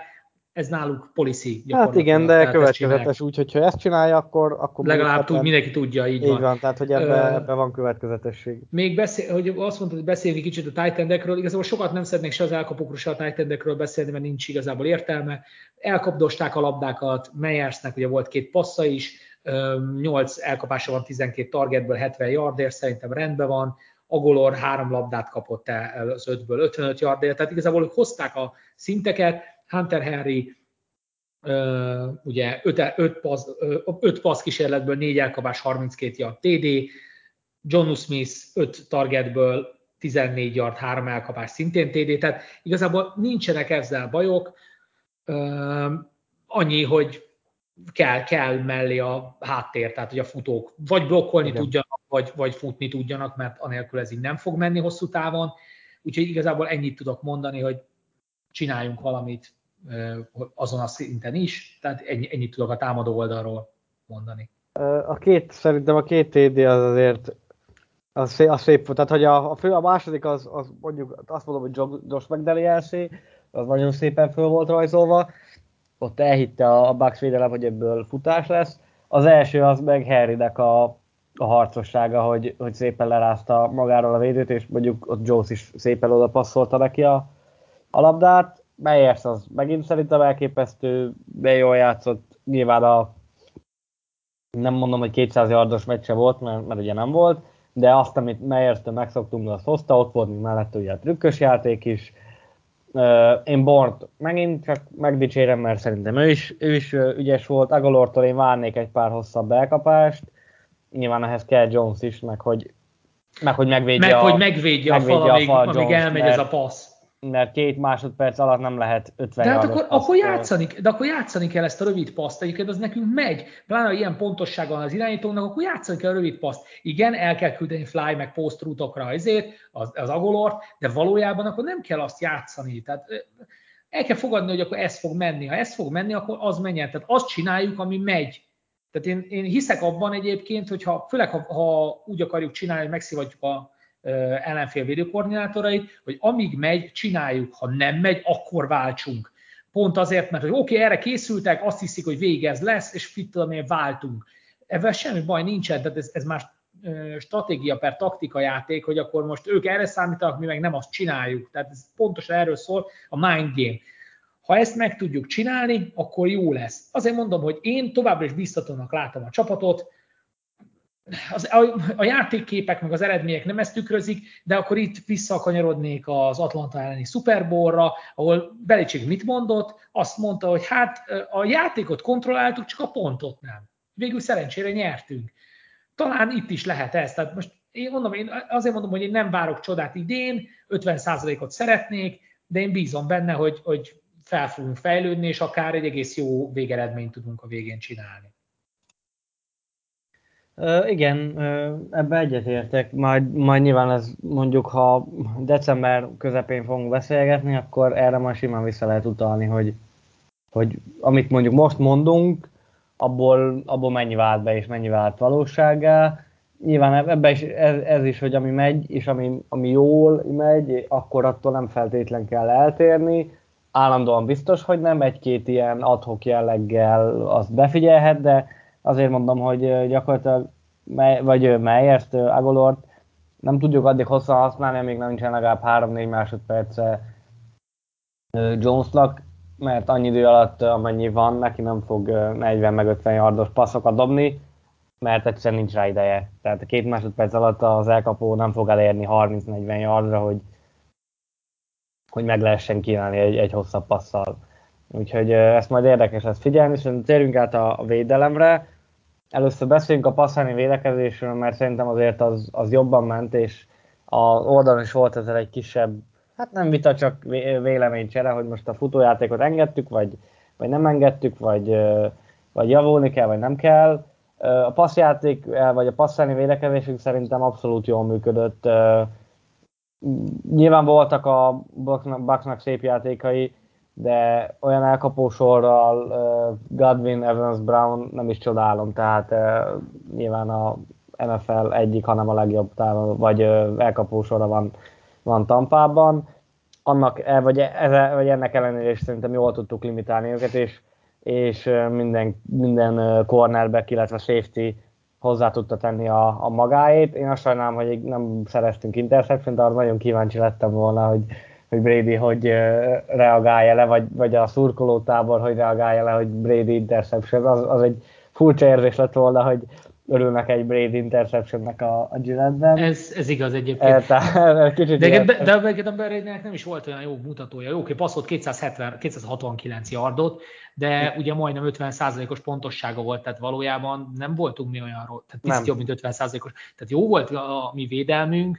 [0.54, 4.56] ez náluk policy Hát igen, de következetes, úgyhogy ha ezt csinálja, akkor...
[4.60, 6.40] akkor Legalább tud, mindenki tudja, így, így van.
[6.40, 6.58] van.
[6.58, 8.62] tehát hogy ebben uh, ebbe van következetesség.
[8.70, 12.44] Még beszél, hogy azt mondtad, hogy beszélni kicsit a titan igazából sokat nem szeretnék se
[12.44, 15.44] az elkapokról, se a titan beszélni, mert nincs igazából értelme.
[15.76, 19.18] Elkapdosták a labdákat, Meyersnek ugye volt két passza is,
[20.00, 23.76] 8 elkapása van 12 targetből, 70 yardért, szerintem rendben van.
[24.14, 29.42] Agolor három labdát kapott el az ötből, 55 yardért, tehát igazából ők hozták a szinteket,
[29.68, 30.57] Hunter Henry
[32.22, 32.61] ugye
[32.96, 33.46] 5 passz,
[34.22, 36.90] passz kísérletből 4 elkapás, 32 yard TD,
[37.62, 39.66] John Smith 5 targetből
[39.98, 44.57] 14 yard, 3 elkapás, szintén TD, tehát igazából nincsenek ezzel bajok,
[46.46, 47.23] annyi, hogy
[47.92, 51.62] kell, kell mellé a háttér, tehát hogy a futók vagy blokkolni Igen.
[51.62, 55.52] tudjanak, vagy, vagy futni tudjanak, mert anélkül ez így nem fog menni hosszú távon.
[56.02, 57.82] Úgyhogy igazából ennyit tudok mondani, hogy
[58.50, 59.54] csináljunk valamit
[60.54, 63.72] azon a szinten is, tehát ennyi, ennyit tudok a támadó oldalról
[64.06, 64.50] mondani.
[65.06, 67.37] A két, szerintem a két TD az azért
[68.12, 71.46] az szép, az szép tehát hogy a, a, fő, a második az, az mondjuk azt
[71.46, 73.10] mondom, hogy Josh McDanielsé,
[73.50, 75.30] az nagyon szépen föl volt rajzolva,
[76.04, 78.80] ott elhitte a, a Bucks védelem, hogy ebből futás lesz.
[79.08, 80.82] Az első az meg Harrynek a,
[81.34, 86.10] a harcossága, hogy, hogy szépen lerázta magáról a védőt, és mondjuk ott Jones is szépen
[86.10, 87.26] oda passzolta neki a,
[87.90, 88.62] a labdát.
[88.76, 92.38] Meyers az megint szerintem elképesztő, de jól játszott.
[92.44, 93.12] Nyilván a
[94.50, 98.46] nem mondom, hogy 200 yardos meccse volt, mert, mert ugye nem volt, de azt, amit
[98.46, 102.12] Meyers-től megszoktunk, azt hozta, ott volt még mellett ugye a trükkös játék is,
[103.44, 107.70] én Bort megint csak megdicsérem, mert szerintem ő is, ő is ügyes volt.
[107.70, 110.22] Agolortól én várnék egy pár hosszabb elkapást.
[110.90, 112.70] Nyilván ehhez kell Jones is, meg hogy,
[113.40, 116.38] meg, hogy megvédje meg, a, hogy megvédje, megvédje a fal, amíg, amíg elmegy mert, ez
[116.38, 116.93] a passz.
[117.30, 121.46] Mert két másodperc alatt nem lehet 50 de hát akkor, akkor játszani, de akkor játszani
[121.46, 125.62] kell ezt a rövid paszt, egyébként az nekünk megy, pláne ilyen pontossággal az irányítónak, akkor
[125.62, 126.66] játszani kell a rövid paszt.
[126.82, 131.64] Igen, el kell küldeni fly meg post rútokra azért, az, az agolort, de valójában akkor
[131.64, 132.82] nem kell azt játszani.
[132.82, 133.04] Tehát
[133.88, 135.46] el kell fogadni, hogy akkor ez fog menni.
[135.46, 136.90] Ha ez fog menni, akkor az menjen.
[136.90, 138.42] Tehát azt csináljuk, ami megy.
[138.90, 142.90] Tehát én, én hiszek abban egyébként, hogy ha, főleg ha, ha úgy akarjuk csinálni, hogy
[142.90, 143.73] megszivatjuk a
[144.42, 149.32] ellenfél védőkoordinátorait, hogy amíg megy, csináljuk, ha nem megy, akkor váltsunk.
[149.72, 153.30] Pont azért, mert hogy oké, okay, erre készültek, azt hiszik, hogy végez lesz, és fit
[153.30, 154.24] tudom váltunk.
[154.66, 156.52] Ebben semmi baj nincsen, tehát ez, ez már
[157.18, 161.50] stratégia per taktika játék, hogy akkor most ők erre számítanak, mi meg nem azt csináljuk.
[161.50, 163.76] Tehát ez pontosan erről szól a mind game.
[164.40, 166.88] Ha ezt meg tudjuk csinálni, akkor jó lesz.
[166.92, 169.86] Azért mondom, hogy én továbbra is biztatónak látom a csapatot,
[171.32, 176.38] az, a, a játékképek meg az eredmények nem ezt tükrözik, de akkor itt visszakanyarodnék az
[176.38, 179.88] Atlanta elleni Super Bowl-ra, ahol Belichick mit mondott?
[179.92, 183.62] Azt mondta, hogy hát a játékot kontrolláltuk, csak a pontot nem.
[183.94, 185.32] Végül szerencsére nyertünk.
[185.94, 187.14] Talán itt is lehet ez.
[187.14, 192.20] Tehát most én mondom, én azért mondom, hogy én nem várok csodát idén, 50%-ot szeretnék,
[192.46, 197.12] de én bízom benne, hogy, hogy fel fogunk fejlődni, és akár egy egész jó végeredményt
[197.12, 198.33] tudunk a végén csinálni.
[200.88, 201.38] Igen,
[201.90, 202.92] ebbe egyetértek.
[202.92, 205.06] Majd, majd nyilván ez mondjuk, ha
[205.38, 209.74] december közepén fogunk beszélgetni, akkor erre majd simán vissza lehet utalni, hogy,
[210.50, 212.48] hogy amit mondjuk most mondunk,
[212.96, 216.18] abból, abból mennyi vált be és mennyi vált valósággá.
[216.64, 221.24] Nyilván ebbe is ez, ez is, hogy ami megy, és ami, ami jól megy, akkor
[221.24, 223.30] attól nem feltétlen kell eltérni.
[223.70, 228.46] Állandóan biztos, hogy nem egy-két ilyen adhok jelleggel azt befigyelhet, de
[228.84, 230.48] azért mondom, hogy gyakorlatilag
[231.22, 232.86] vagy Meyert, Agolort
[233.40, 237.00] nem tudjuk addig hosszan használni, amíg nem nincsen legalább 3-4 másodperce
[238.58, 239.22] Jonesnak,
[239.58, 244.40] mert annyi idő alatt, amennyi van, neki nem fog 40 meg 50 yardos passzokat dobni,
[244.98, 246.30] mert egyszerűen nincs rá ideje.
[246.42, 250.40] Tehát a két másodperc alatt az elkapó nem fog elérni 30-40 yardra, hogy,
[252.10, 254.36] hogy meg lehessen kínálni egy, egy hosszabb passzal.
[254.88, 258.73] Úgyhogy ezt majd érdekes lesz figyelni, és térjünk át a védelemre.
[259.34, 263.66] Először beszéljünk a passzálni védekezésről, mert szerintem azért az, az jobban ment, és
[264.04, 265.98] a oldalon is volt ezzel egy kisebb,
[266.36, 267.22] hát nem vita, csak
[267.62, 270.18] véleménycsere, hogy most a futójátékot engedtük, vagy,
[270.56, 271.76] vagy nem engedtük, vagy,
[272.52, 274.04] vagy javulni kell, vagy nem kell.
[274.38, 275.44] A passzjáték,
[275.74, 278.68] vagy a passzálni védekezésünk szerintem abszolút jól működött.
[280.50, 281.62] Nyilván voltak a
[282.18, 283.54] Bucksnak szép játékai,
[283.94, 289.83] de olyan elkapósorral uh, Godwin, Evans, Brown nem is csodálom, tehát uh,
[290.16, 290.76] nyilván a
[291.16, 294.70] NFL egyik, hanem a legjobb támadó, vagy uh, elkapósora van,
[295.22, 296.28] van Tampában.
[296.83, 300.80] Annak, e, vagy, e, vagy ennek ellenére is szerintem jól tudtuk limitálni őket, és,
[301.20, 304.68] és minden, minden cornerback, illetve safety
[305.18, 307.14] hozzá tudta tenni a, a magáét.
[307.14, 311.24] Én azt sajnálom, hogy nem szereztünk interception, de arra nagyon kíváncsi lettem volna, hogy,
[311.74, 312.44] hogy Brady hogy
[313.06, 317.46] reagálja le, vagy, vagy a szurkolótábor hogy reagálja le, hogy Brady interception.
[317.46, 319.60] Az, az egy furcsa érzés lett volna, hogy
[320.08, 322.76] örülnek egy Brady interceptionnek a, a Gilletben.
[322.76, 324.10] Ez, ez igaz egyébként.
[324.10, 327.70] E, kicsit de, de, de, de a Bradynek nem is volt olyan jó mutatója.
[327.70, 330.42] Jó, hogy passzolt 270, 269 yardot,
[330.74, 335.66] de ugye majdnem 50%-os pontossága volt, tehát valójában nem voltunk mi olyan rossz, tehát picit
[335.66, 336.52] jobb, mint 50%-os.
[336.52, 338.58] Tehát jó volt a, a mi védelmünk,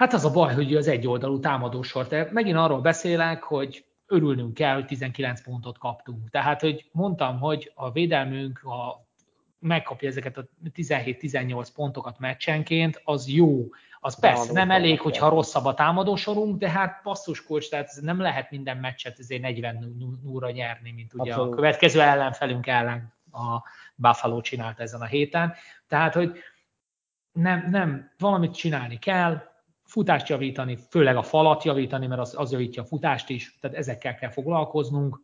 [0.00, 2.06] Hát az a baj, hogy az egyoldalú támadósor.
[2.06, 6.30] De megint arról beszélek, hogy örülnünk kell, hogy 19 pontot kaptunk.
[6.30, 9.06] Tehát, hogy mondtam, hogy a védelmünk a,
[9.58, 13.68] megkapja ezeket a 17-18 pontokat meccsenként, az jó.
[14.00, 17.02] Az persze nem elég, hogyha rosszabb a támadósorunk, de hát
[17.46, 21.52] kulcs, tehát ez nem lehet minden meccset ezért 40 núra nyerni, mint ugye Abszolút.
[21.52, 23.62] a következő ellenfelünk ellen a
[23.94, 25.54] Buffalo csinált ezen a héten.
[25.88, 26.38] Tehát, hogy
[27.32, 29.49] nem, nem, valamit csinálni kell,
[29.90, 34.14] futást javítani, főleg a falat javítani, mert az, az javítja a futást is, tehát ezekkel
[34.14, 35.20] kell foglalkoznunk.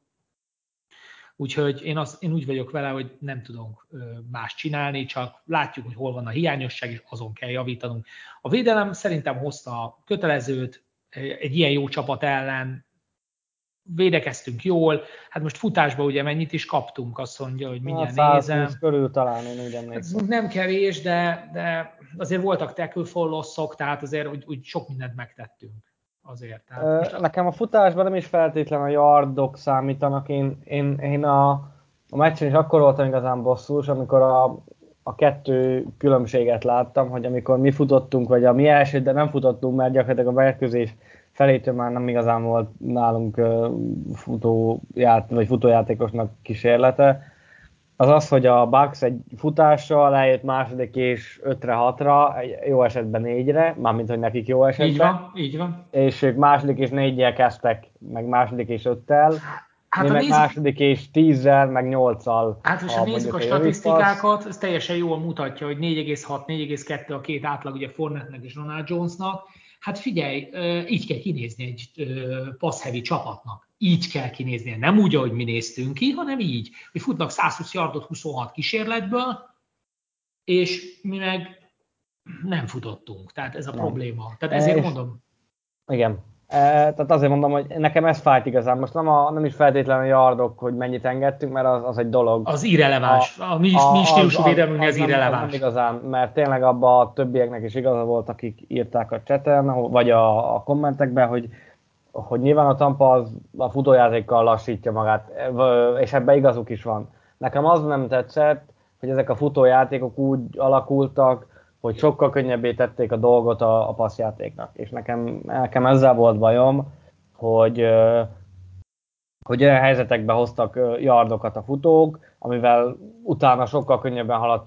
[1.37, 3.87] Úgyhogy én, az, én úgy vagyok vele, hogy nem tudunk
[4.31, 8.07] más csinálni, csak látjuk, hogy hol van a hiányosság, és azon kell javítanunk.
[8.40, 10.85] A védelem szerintem hozta a kötelezőt,
[11.40, 12.87] egy ilyen jó csapat ellen
[13.94, 18.68] védekeztünk jól, hát most futásba ugye mennyit is kaptunk, azt mondja, hogy mindjárt hát, nézem.
[18.81, 20.18] körül talán én úgy emlékszem.
[20.18, 23.44] Hát nem kevés, de, de azért voltak tackle for
[23.77, 25.72] tehát azért úgy, úgy sok mindent megtettünk.
[26.22, 27.20] Azért, tehát Ö, most...
[27.20, 31.51] Nekem a futásban nem is feltétlen a yardok számítanak, én, én, én a,
[32.11, 34.44] a meccsen is akkor voltam igazán bosszús, amikor a,
[35.03, 39.77] a kettő különbséget láttam, hogy amikor mi futottunk, vagy a mi első, de nem futottunk,
[39.77, 40.94] mert gyakorlatilag a mérkőzés
[41.37, 43.40] felétől már nem igazán volt nálunk
[44.14, 47.35] futóját, vagy futójátékosnak kísérlete,
[47.96, 52.33] az az, hogy a Bucks egy futással lejött második és 5-re, 6-ra,
[52.68, 54.90] jó esetben 4-re, mármint, hogy nekik jó esetben.
[54.90, 55.85] Így van, így van.
[55.90, 59.35] És ők második és 4 kezdtek, meg második és 5-tel.
[59.88, 60.37] Hát mi meg nézzük...
[60.37, 62.55] második és 10-zel, meg 8-al.
[62.62, 67.44] Hát most ha nézzük a statisztikákat, ez teljesen jól mutatja, hogy 4,6, 4,2 a két
[67.44, 69.42] átlag, ugye Fornetnek és Ronald Jonesnak.
[69.87, 70.49] Hát figyelj,
[70.88, 72.07] így kell kinézni egy
[72.59, 73.68] passzhevi csapatnak.
[73.79, 74.77] Így kell kinézni.
[74.77, 79.51] Nem úgy, ahogy mi néztünk ki, hanem így, hogy futnak 120 yardot 26 kísérletből,
[80.44, 81.70] és mi meg
[82.42, 83.33] nem futottunk.
[83.33, 83.81] Tehát ez a nem.
[83.81, 84.37] probléma.
[84.38, 85.22] Tehát ezért és, mondom.
[85.87, 88.78] Igen, E, tehát azért mondom, hogy nekem ez fájt igazán.
[88.78, 92.11] Most nem, a, nem is feltétlenül a yardok, hogy mennyit engedtünk, mert az, az egy
[92.11, 92.48] dolog.
[92.48, 93.38] Az irreleváns.
[93.38, 95.30] A, a mi, a, mi stílusú védelmünk az, az, irreleváns.
[95.30, 99.90] Nem, nem igazán, mert tényleg abban a többieknek is igaza volt, akik írták a chaten,
[99.90, 101.48] vagy a, a kommentekben, hogy,
[102.12, 105.30] hogy nyilván a Tampa az a futójátékkal lassítja magát,
[106.00, 107.09] és ebben igazuk is van.
[107.37, 108.64] Nekem az nem tetszett,
[109.00, 111.46] hogy ezek a futójátékok úgy alakultak,
[111.87, 114.70] hogy sokkal könnyebbé tették a dolgot a, a passzjátéknak.
[114.72, 116.92] És nekem, nekem ezzel volt bajom,
[117.33, 117.87] hogy,
[119.44, 124.62] hogy olyan helyzetekbe hoztak yardokat a futók, amivel utána sokkal könnyebben halad,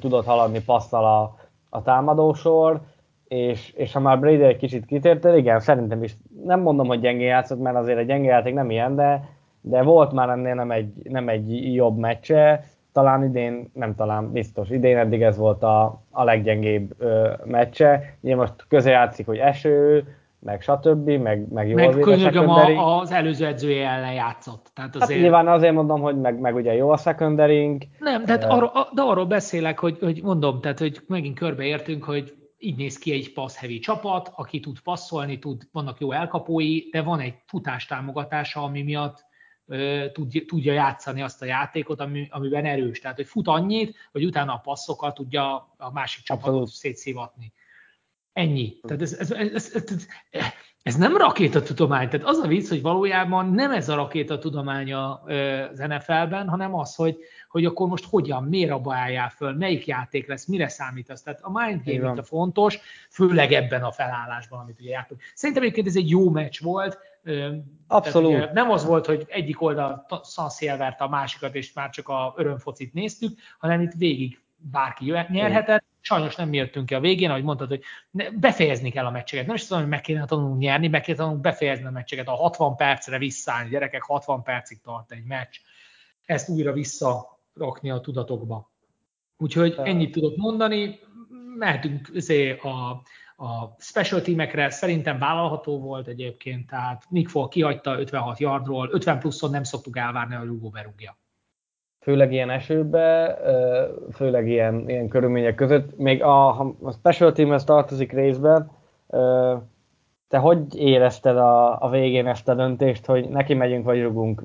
[0.00, 1.36] tudott, haladni passzal a,
[1.68, 2.80] a támadósor,
[3.24, 7.24] és, és ha már Brady egy kicsit kitért, igen, szerintem is nem mondom, hogy gyengé
[7.24, 9.28] játszott, mert azért egy gyengé játék nem ilyen, de,
[9.60, 14.70] de volt már ennél nem egy, nem egy jobb meccse, talán idén, nem talán, biztos,
[14.70, 18.16] idén eddig ez volt a, a leggyengébb ö, meccse.
[18.20, 20.04] Ugye most közel játszik, hogy eső,
[20.38, 24.70] meg stb., meg, meg jól meg könyörgöm a, az előző edzője ellen játszott.
[24.74, 25.20] Tehát hát azért...
[25.20, 27.82] Hát nyilván azért mondom, hogy meg, meg ugye jó a secondaring.
[27.98, 32.34] Nem, tehát uh, arra, de arról beszélek, hogy, hogy mondom, tehát hogy megint körbeértünk, hogy
[32.58, 37.20] így néz ki egy pass-heavy csapat, aki tud passzolni, tud, vannak jó elkapói, de van
[37.20, 39.24] egy futástámogatása, ami miatt
[40.46, 43.00] tudja játszani azt a játékot, ami, amiben erős.
[43.00, 47.52] Tehát, hogy fut annyit, hogy utána a passzokkal tudja a másik csapatot szétszívatni.
[48.32, 48.76] Ennyi.
[48.82, 49.84] Tehát ez, ez, ez, ez,
[50.30, 50.52] ez,
[50.82, 52.08] ez nem rakétatudomány.
[52.08, 57.18] Tehát az a vicc, hogy valójában nem ez a rakétatudomány az NFL-ben, hanem az, hogy,
[57.48, 61.22] hogy akkor most hogyan, miért abba álljál föl, melyik játék lesz, mire számítasz.
[61.22, 62.78] Tehát a mind game itt a fontos,
[63.10, 65.20] főleg ebben a felállásban, amit ugye jártunk.
[65.34, 66.98] Szerintem egyébként ez egy jó meccs volt,
[67.86, 68.52] Abszolút.
[68.52, 72.92] Nem az volt, hogy egyik oldal Szanszél verte a másikat, és már csak a örömfocit
[72.92, 75.84] néztük, hanem itt végig bárki nyerhetett.
[76.00, 77.82] Sajnos nem mi jöttünk ki a végén, ahogy mondtad, hogy
[78.34, 79.46] befejezni kell a meccseket.
[79.46, 82.28] Nem is tudom, hogy meg kéne tanulnunk nyerni, meg kéne tanulnunk befejezni a meccseket.
[82.28, 85.56] A 60 percre visszaállni, gyerekek 60 percig tart egy meccs.
[86.24, 88.70] Ezt újra visszarakni a tudatokba.
[89.38, 90.98] Úgyhogy ennyit tudok mondani.
[91.56, 92.10] Mehetünk
[92.62, 93.02] a
[93.40, 99.50] a special teamekre szerintem vállalható volt egyébként, tehát Nick Folk kihagyta 56 yardról, 50 pluszon
[99.50, 101.16] nem szoktuk elvárni, hogy Hugo berúgja.
[102.00, 103.38] Főleg ilyen esőbe,
[104.12, 105.96] főleg ilyen, ilyen körülmények között.
[105.96, 108.70] Még a, a special teamhez tartozik részben,
[110.28, 114.42] te hogy érezted a, a végén ezt a döntést, hogy neki megyünk vagy rugunk?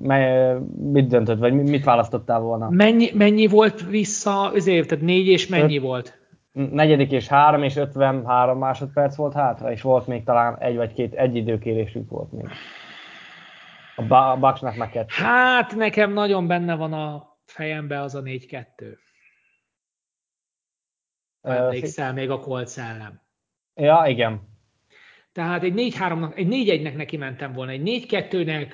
[0.92, 2.70] mit döntött, vagy mit választottál volna?
[2.70, 6.25] Mennyi, mennyi volt vissza, azért, tehát négy és mennyi Öt, volt?
[6.56, 11.13] Negyedik és három és 53 másodperc volt hátra, és volt még talán egy vagy két
[11.13, 12.48] egy időkérésük volt még.
[13.96, 15.24] A Bucksnak meg kettő.
[15.24, 18.65] Hát nekem nagyon benne van a fejembe az a 4-2.
[21.41, 23.22] Emlékszel még a Colt szellem.
[23.74, 24.41] Ja, igen.
[25.32, 28.74] Tehát egy 4-3-nak, egy 4-1-nek neki mentem volna, egy 4-2-nek,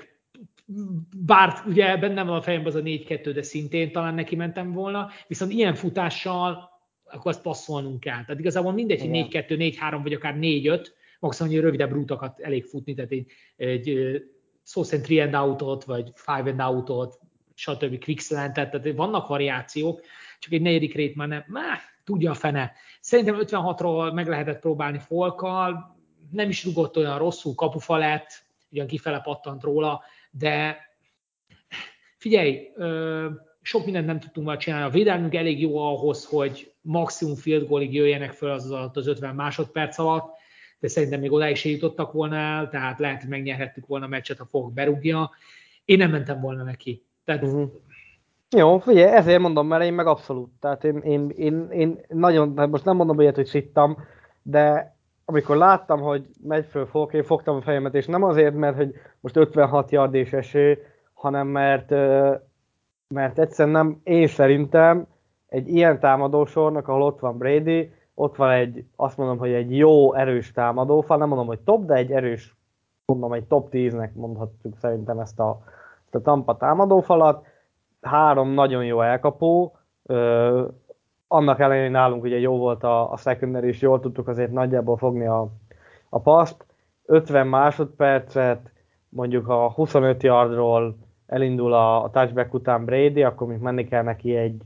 [1.18, 5.10] bár ugye bennem van a fejemben az a 4-2, de szintén talán neki mentem volna,
[5.28, 6.71] viszont ilyen futással
[7.14, 8.26] akkor azt passzolnunk kell.
[8.26, 10.88] Tehát igazából mindegy, hogy 4-2, 4-3 vagy akár 4-5,
[11.20, 14.18] maximum, hogy rövidebb rútokat elég futni, tehát egy, egy
[14.64, 17.20] szó szerint 3 and out vagy 5 and out
[17.54, 18.04] stb.
[18.04, 20.02] quick tehát vannak variációk,
[20.40, 22.72] csak egy negyedik rét már nem, má, tudja a fene.
[23.00, 25.98] Szerintem 56-ról meg lehetett próbálni folkkal,
[26.32, 30.78] nem is rugott olyan rosszul, kapufa lett, ugyan kifele pattant róla, de
[32.18, 32.68] figyelj,
[33.62, 34.86] sok mindent nem tudtunk már csinálni.
[34.86, 39.36] A védelmünk elég jó ahhoz, hogy maximum field goalig jöjjenek föl az alatt az 50
[39.36, 40.40] másodperc alatt,
[40.80, 44.38] de szerintem még oda is jutottak volna el, tehát lehet, hogy megnyerhettük volna a meccset,
[44.38, 45.32] ha fog berúgja.
[45.86, 47.04] Én nem mentem volna neki.
[47.26, 47.44] Tehát...
[47.44, 47.72] Uh-huh.
[48.58, 50.50] Jó, figyelj, ezért mondom, mert én meg abszolút.
[50.60, 53.98] Tehát én, én, én, én nagyon, hát most nem mondom olyat, hogy szittam,
[54.42, 54.96] de
[55.26, 58.94] amikor láttam, hogy megy föl fog, én fogtam a fejemet, és nem azért, mert hogy
[59.20, 60.78] most 56 yard és eső,
[61.14, 61.92] hanem mert
[63.12, 65.08] mert egyszerűen nem, én szerintem
[65.48, 70.14] egy ilyen támadósornak, ahol ott van Brady, ott van egy, azt mondom, hogy egy jó,
[70.14, 72.56] erős támadófal, nem mondom, hogy top, de egy erős
[73.06, 75.62] mondom, egy top 10-nek mondhatjuk szerintem ezt a,
[76.06, 77.46] ezt a Tampa támadófalat.
[78.02, 80.68] Három nagyon jó elkapó, ö,
[81.28, 84.98] annak ellenére, hogy nálunk ugye jó volt a, a secondary, és jól tudtuk azért nagyjából
[84.98, 85.48] fogni a,
[86.10, 86.66] a paszt.
[87.06, 88.72] 50 másodpercet,
[89.10, 90.96] mondjuk a 25 yardról
[91.32, 94.62] elindul a, a touchback után Brady, akkor még menni kell neki egy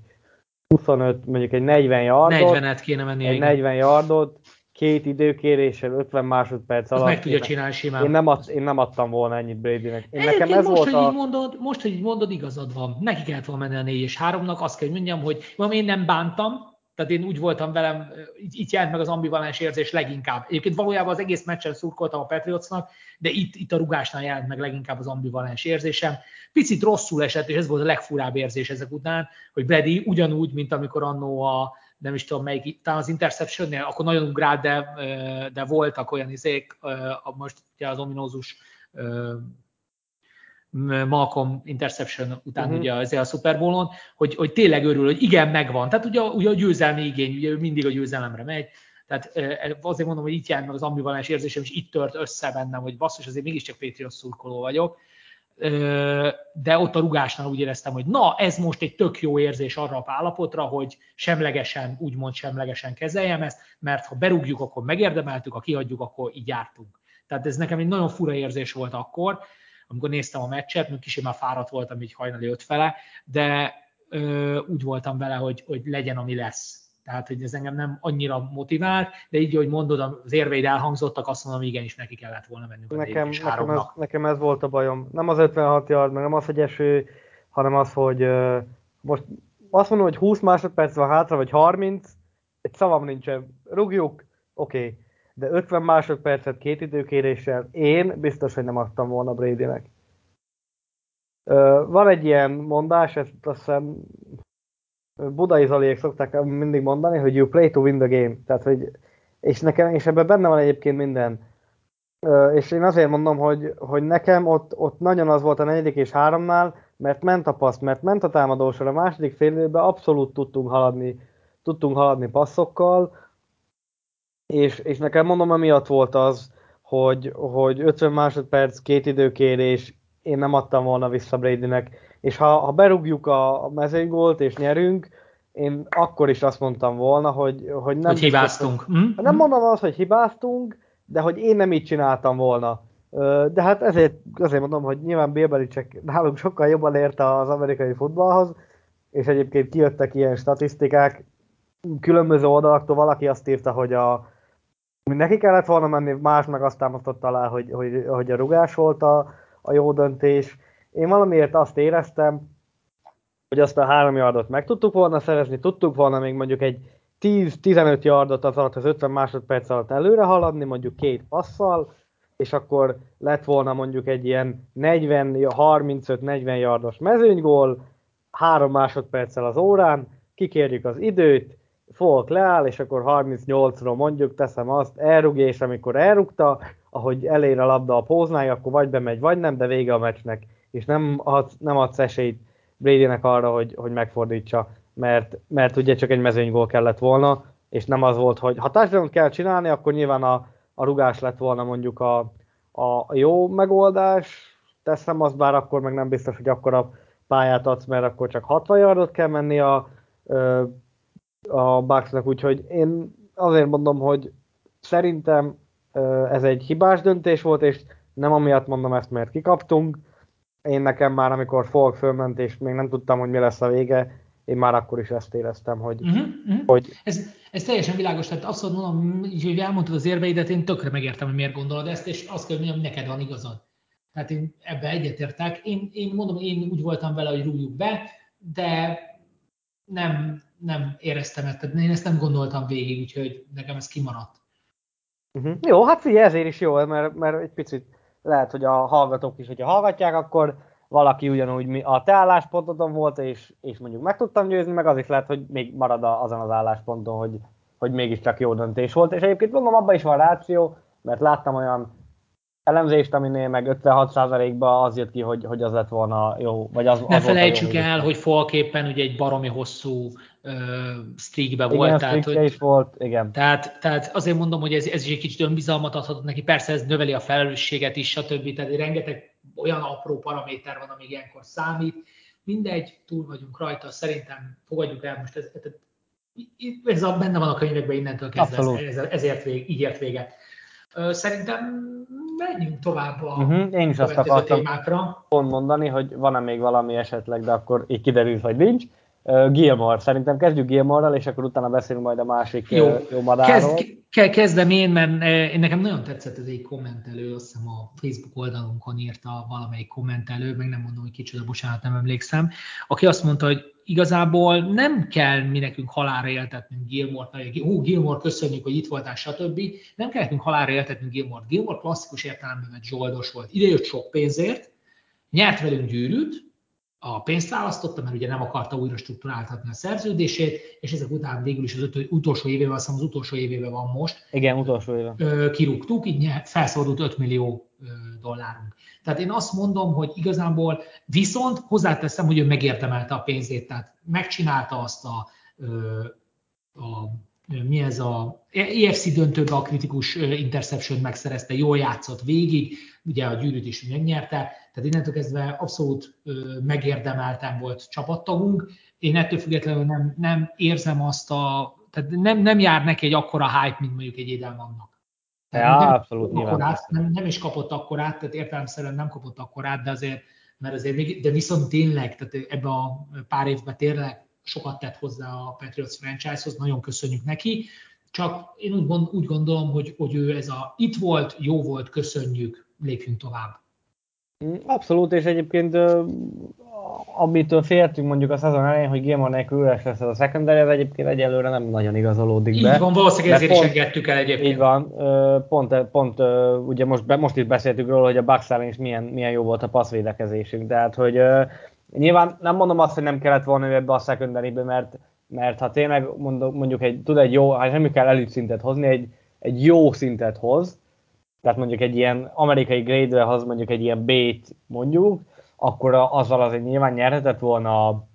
[0.67, 2.57] 25, mondjuk egy 40 yardot.
[2.57, 3.25] 40-et kéne menni.
[3.25, 4.39] Egy 40 yardot,
[4.71, 7.05] két időkéréssel, 50 másodperc alatt.
[7.05, 8.03] meg tudja csinálni simán.
[8.03, 10.07] Én nem, ad, én nem adtam volna ennyit Bradynek.
[10.09, 11.07] Én nekem ez most, volt hogy a...
[11.07, 12.97] így mondod, most, hogy így mondod, igazad van.
[12.99, 16.05] Neki kellett volna menni a 4 és 3-nak, azt kell, hogy mondjam, hogy én nem
[16.05, 16.53] bántam,
[16.95, 18.11] tehát én úgy voltam velem,
[18.49, 20.45] itt jelent meg az ambivalens érzés leginkább.
[20.47, 24.59] Egyébként valójában az egész meccsen szurkoltam a Patriotsnak, de itt, itt a rugásnál jelent meg
[24.59, 26.13] leginkább az ambivalens érzésem.
[26.53, 30.73] Picit rosszul esett, és ez volt a legfurább érzés ezek után, hogy Brady ugyanúgy, mint
[30.73, 34.93] amikor annó a, nem is tudom melyik, talán az Interception-nél, akkor nagyon ugrált, de,
[35.53, 36.77] de voltak olyan izék,
[37.35, 38.57] most ugye az ominózus
[41.07, 42.79] Malcolm interception után uh-huh.
[42.79, 45.89] ugye azért a Super Bowl-on, hogy, hogy tényleg örül, hogy igen, megvan.
[45.89, 48.67] Tehát ugye, ugye a győzelmi igény, ugye ő mindig a győzelemre megy,
[49.07, 49.31] tehát
[49.81, 52.97] azért mondom, hogy itt jár meg az ambivalens érzésem, és itt tört össze bennem, hogy
[52.97, 54.97] basszus, azért mégiscsak Patriots szurkoló vagyok.
[56.53, 59.97] De ott a rugásnál úgy éreztem, hogy na, ez most egy tök jó érzés arra
[59.97, 66.01] a állapotra, hogy semlegesen, úgymond semlegesen kezeljem ezt, mert ha berúgjuk, akkor megérdemeltük, ha kihagyjuk,
[66.01, 66.99] akkor így jártunk.
[67.27, 69.39] Tehát ez nekem egy nagyon fura érzés volt akkor,
[69.87, 73.73] amikor néztem a meccset, még kicsit már fáradt voltam így hajnali öt fele, de
[74.09, 76.83] ö, úgy voltam vele, hogy, hogy legyen, ami lesz.
[77.03, 81.45] Tehát, hogy ez engem nem annyira motivált, de így, hogy mondod, az érveid elhangzottak, azt
[81.45, 85.07] mondom, igenis neki kellett volna mennünk a nekem, nekem, ez, nekem ez volt a bajom.
[85.11, 87.09] Nem az 56 yard, meg nem az, hogy eső,
[87.49, 88.63] hanem az, hogy uh,
[89.01, 89.23] most
[89.69, 92.11] azt mondom, hogy 20 másodperc van hátra, vagy 30,
[92.61, 93.61] egy szavam nincsen.
[93.63, 94.77] Rugjuk, oké.
[94.77, 95.04] Okay
[95.39, 99.89] de 50 másodpercet két időkéréssel én biztos, hogy nem adtam volna Bradynek.
[101.87, 103.95] Van egy ilyen mondás, ezt azt hiszem
[105.15, 108.35] budai Zaliék szokták mindig mondani, hogy you play to win the game.
[108.45, 108.91] Tehát, hogy,
[109.39, 111.39] és, nekem, és ebben benne van egyébként minden.
[112.53, 116.11] És én azért mondom, hogy, hogy nekem ott, ott nagyon az volt a negyedik és
[116.11, 121.19] háromnál, mert ment a passz, mert ment a támadósor, a második fél abszolút tudtunk haladni,
[121.63, 123.24] tudtunk haladni passzokkal,
[124.47, 130.53] és, és nekem mondom, emiatt volt az, hogy, hogy 50 másodperc, két időkérés, én nem
[130.53, 131.89] adtam volna vissza Bradynek,
[132.21, 135.07] és ha, ha berúgjuk a mezőnygolt és nyerünk,
[135.51, 138.11] én akkor is azt mondtam volna, hogy, hogy nem...
[138.11, 138.85] Hogy hibáztunk.
[138.87, 142.81] Biztos, hogy, nem mondom azt, hogy hibáztunk, de hogy én nem így csináltam volna.
[143.53, 147.93] De hát ezért, azért mondom, hogy nyilván Bill Belichick nálunk sokkal jobban érte az amerikai
[147.93, 148.55] futballhoz,
[149.11, 151.25] és egyébként kijöttek ilyen statisztikák,
[151.99, 154.27] különböző oldalaktól valaki azt írta, hogy a,
[155.13, 159.01] Neki kellett volna menni, más meg azt támasztott alá, hogy, hogy, hogy a rugás volt
[159.01, 160.57] a, a jó döntés.
[160.91, 162.49] Én valamiért azt éreztem,
[163.49, 166.89] hogy azt a három yardot meg tudtuk volna szerezni, tudtuk volna még mondjuk egy
[167.21, 171.93] 10-15 yardot az alatt, az 50 másodperc alatt előre haladni, mondjuk két passzal,
[172.35, 177.85] és akkor lett volna mondjuk egy ilyen 40-35-40 yardos mezőnygól,
[178.31, 181.57] három másodperccel az órán, kikérjük az időt,
[181.91, 186.59] Folk leáll, és akkor 38-ról mondjuk teszem azt, elrugja, és amikor elrugta,
[186.89, 190.43] ahogy elér a labda a póznája, akkor vagy bemegy, vagy nem, de vége a meccsnek,
[190.71, 192.41] és nem, adsz, nem adsz esélyt
[192.77, 198.03] Bradynek arra, hogy, hogy megfordítsa, mert, mert ugye csak egy mezőnygól kellett volna, és nem
[198.03, 201.99] az volt, hogy ha touchdown kell csinálni, akkor nyilván a, a rugás lett volna mondjuk
[201.99, 202.19] a,
[202.71, 206.91] a jó megoldás, teszem azt, bár akkor meg nem biztos, hogy akkor a
[207.27, 209.87] pályát adsz, mert akkor csak 60 yardot kell menni a
[211.47, 214.31] a Bucksnak, úgyhogy én azért mondom, hogy
[214.79, 215.57] szerintem
[216.31, 217.81] ez egy hibás döntés volt, és
[218.13, 219.97] nem amiatt mondom ezt, mert kikaptunk.
[220.61, 224.23] Én nekem már, amikor Folk fölment, és még nem tudtam, hogy mi lesz a vége,
[224.45, 226.01] én már akkor is ezt éreztem, hogy...
[226.01, 226.65] Uh-huh, uh-huh.
[226.65, 226.89] hogy...
[227.03, 227.19] Ez,
[227.51, 231.35] ez teljesen világos, tehát azt mondom, így, hogy elmondtad az érveidet, én tökre megértem, hogy
[231.35, 233.63] miért gondolod ezt, és azt kell mondjam, hogy neked van igazad.
[234.13, 235.61] Tehát én ebbe egyetértek.
[235.63, 238.01] Én, én mondom, én úgy voltam vele, hogy rúgjuk be,
[238.37, 238.99] de
[239.85, 244.35] nem, nem éreztem ezt, én ezt nem gondoltam végig, úgyhogy nekem ez kimaradt.
[245.31, 245.57] Uh-huh.
[245.61, 247.85] Jó, hát figyelj, ezért is jó, mert, mert egy picit
[248.21, 253.53] lehet, hogy a hallgatók is, hogyha hallgatják, akkor valaki ugyanúgy a te álláspontodon volt, és,
[253.61, 257.17] és mondjuk meg tudtam győzni, meg az is lehet, hogy még marad azon az állásponton,
[257.17, 257.39] hogy,
[257.77, 259.13] hogy mégiscsak jó döntés volt.
[259.13, 262.04] És egyébként mondom, abban is van ráció, mert láttam olyan
[262.65, 267.03] elemzést, aminél meg 56%-ban az jött ki, hogy, hogy az lett volna jó, vagy az,
[267.07, 270.05] Ne az felejtsük volt el, hogy folképpen ugye egy baromi hosszú
[270.43, 270.53] uh,
[271.17, 271.99] streakbe igen, volt.
[271.99, 273.31] Tehát, hogy, is volt, igen.
[273.31, 276.85] Tehát, tehát azért mondom, hogy ez, ez is egy kicsit önbizalmat adhatott neki, persze ez
[276.85, 278.55] növeli a felelősséget is, stb.
[278.55, 281.95] Tehát rengeteg olyan apró paraméter van, ami ilyenkor számít.
[282.43, 285.51] Mindegy, túl vagyunk rajta, szerintem fogadjuk el most ez,
[286.85, 290.33] ez a, benne van a könyvekben innentől kezdve, ez, ezért vég, így ért véget.
[291.09, 291.93] Szerintem
[292.37, 293.73] menjünk tovább a uh-huh.
[293.81, 295.25] Én is azt akartam témákra.
[295.29, 298.83] pont mondani, hogy van-e még valami esetleg, de akkor így kiderül, hogy nincs.
[299.51, 303.73] Gilmore, szerintem kezdjük Gilmore-ral, és akkor utána beszélünk majd a másik jó, jó madárról.
[304.09, 305.23] Kezd, kezdem én, mert
[305.53, 310.55] én nekem nagyon tetszett ez egy kommentelő, azt hiszem a Facebook oldalunkon írta valamelyik kommentelő,
[310.55, 312.49] meg nem mondom, hogy kicsoda, bocsánat, nem emlékszem,
[312.87, 318.19] aki azt mondta, hogy igazából nem kell mi nekünk halára éltetnünk Gilmore-t, hogy hú, Gilmore,
[318.19, 319.59] köszönjük, hogy itt voltál, stb.
[319.95, 321.47] Nem kell nekünk halára éltetnünk Gilmore-t.
[321.47, 323.49] Gilmore klasszikus értelemben zsoldos volt.
[323.51, 324.71] Ide jött sok pénzért,
[325.29, 326.44] nyert velünk gyűrűt,
[326.99, 331.63] a pénzt választotta, mert ugye nem akarta újra struktúráltatni a szerződését, és ezek után végül
[331.63, 334.27] is az öt, utolsó évével, azt hiszem az utolsó évével van most.
[334.31, 335.49] Igen, utolsó éve.
[335.51, 337.69] Kirúgtuk, így felszabadult 5 millió
[338.21, 338.75] dollárunk.
[339.03, 344.79] Tehát én azt mondom, hogy igazából viszont hozzáteszem, hogy ő megérdemelte a pénzét, tehát megcsinálta
[344.79, 345.27] azt a,
[346.73, 353.33] a mi ez a EFC döntőbe a kritikus interception megszerezte, jól játszott végig, ugye a
[353.33, 354.37] gyűrűt is megnyerte,
[354.73, 356.17] tehát innentől kezdve abszolút
[356.63, 358.71] megérdemelten volt csapattagunk.
[358.99, 363.61] Én ettől függetlenül nem, nem érzem azt a, tehát nem, nem jár neki egy akkora
[363.61, 364.93] hype, mint mondjuk egy Edelmannak.
[365.49, 369.91] Ja, nem, abszolút akkorát, nem, nem, is kapott akkorát, tehát értelemszerűen nem kapott akkorát, de
[369.91, 370.21] azért,
[370.57, 375.31] mert azért még, de viszont tényleg, tehát ebbe a pár évben tényleg sokat tett hozzá
[375.31, 377.65] a Patriots franchise-hoz, nagyon köszönjük neki,
[378.11, 381.89] csak én úgy, gond, úgy gondolom, hogy, hogy ő ez a itt volt, jó volt,
[381.89, 383.63] köszönjük, lépjünk tovább.
[384.65, 385.77] Abszolút, és egyébként
[387.17, 390.67] amitől féltünk mondjuk a szezon elején, hogy Gilmore nélkül üres lesz ez a secondary, ez
[390.67, 392.73] egyébként egyelőre nem nagyon igazolódik be.
[392.73, 394.47] Így van, valószínűleg ezért pont, is engedtük el egyébként.
[394.47, 394.93] Így van,
[395.49, 396.19] pont, pont
[396.67, 399.69] ugye most, most itt beszéltük róla, hogy a Bucks is milyen, milyen jó volt a
[399.69, 401.19] passzvédekezésünk, tehát hogy
[401.91, 406.07] nyilván nem mondom azt, hogy nem kellett volna ebbe a secondary mert, mert ha tényleg
[406.51, 409.07] mondjuk egy, tud egy jó, hát nem kell elit szintet hozni, egy,
[409.39, 410.77] egy jó szintet hoz,
[411.45, 415.21] tehát mondjuk egy ilyen amerikai grade hoz mondjuk egy ilyen B-t mondjuk,
[415.55, 418.07] akkor azzal azért nyilván nyerhetett volna a,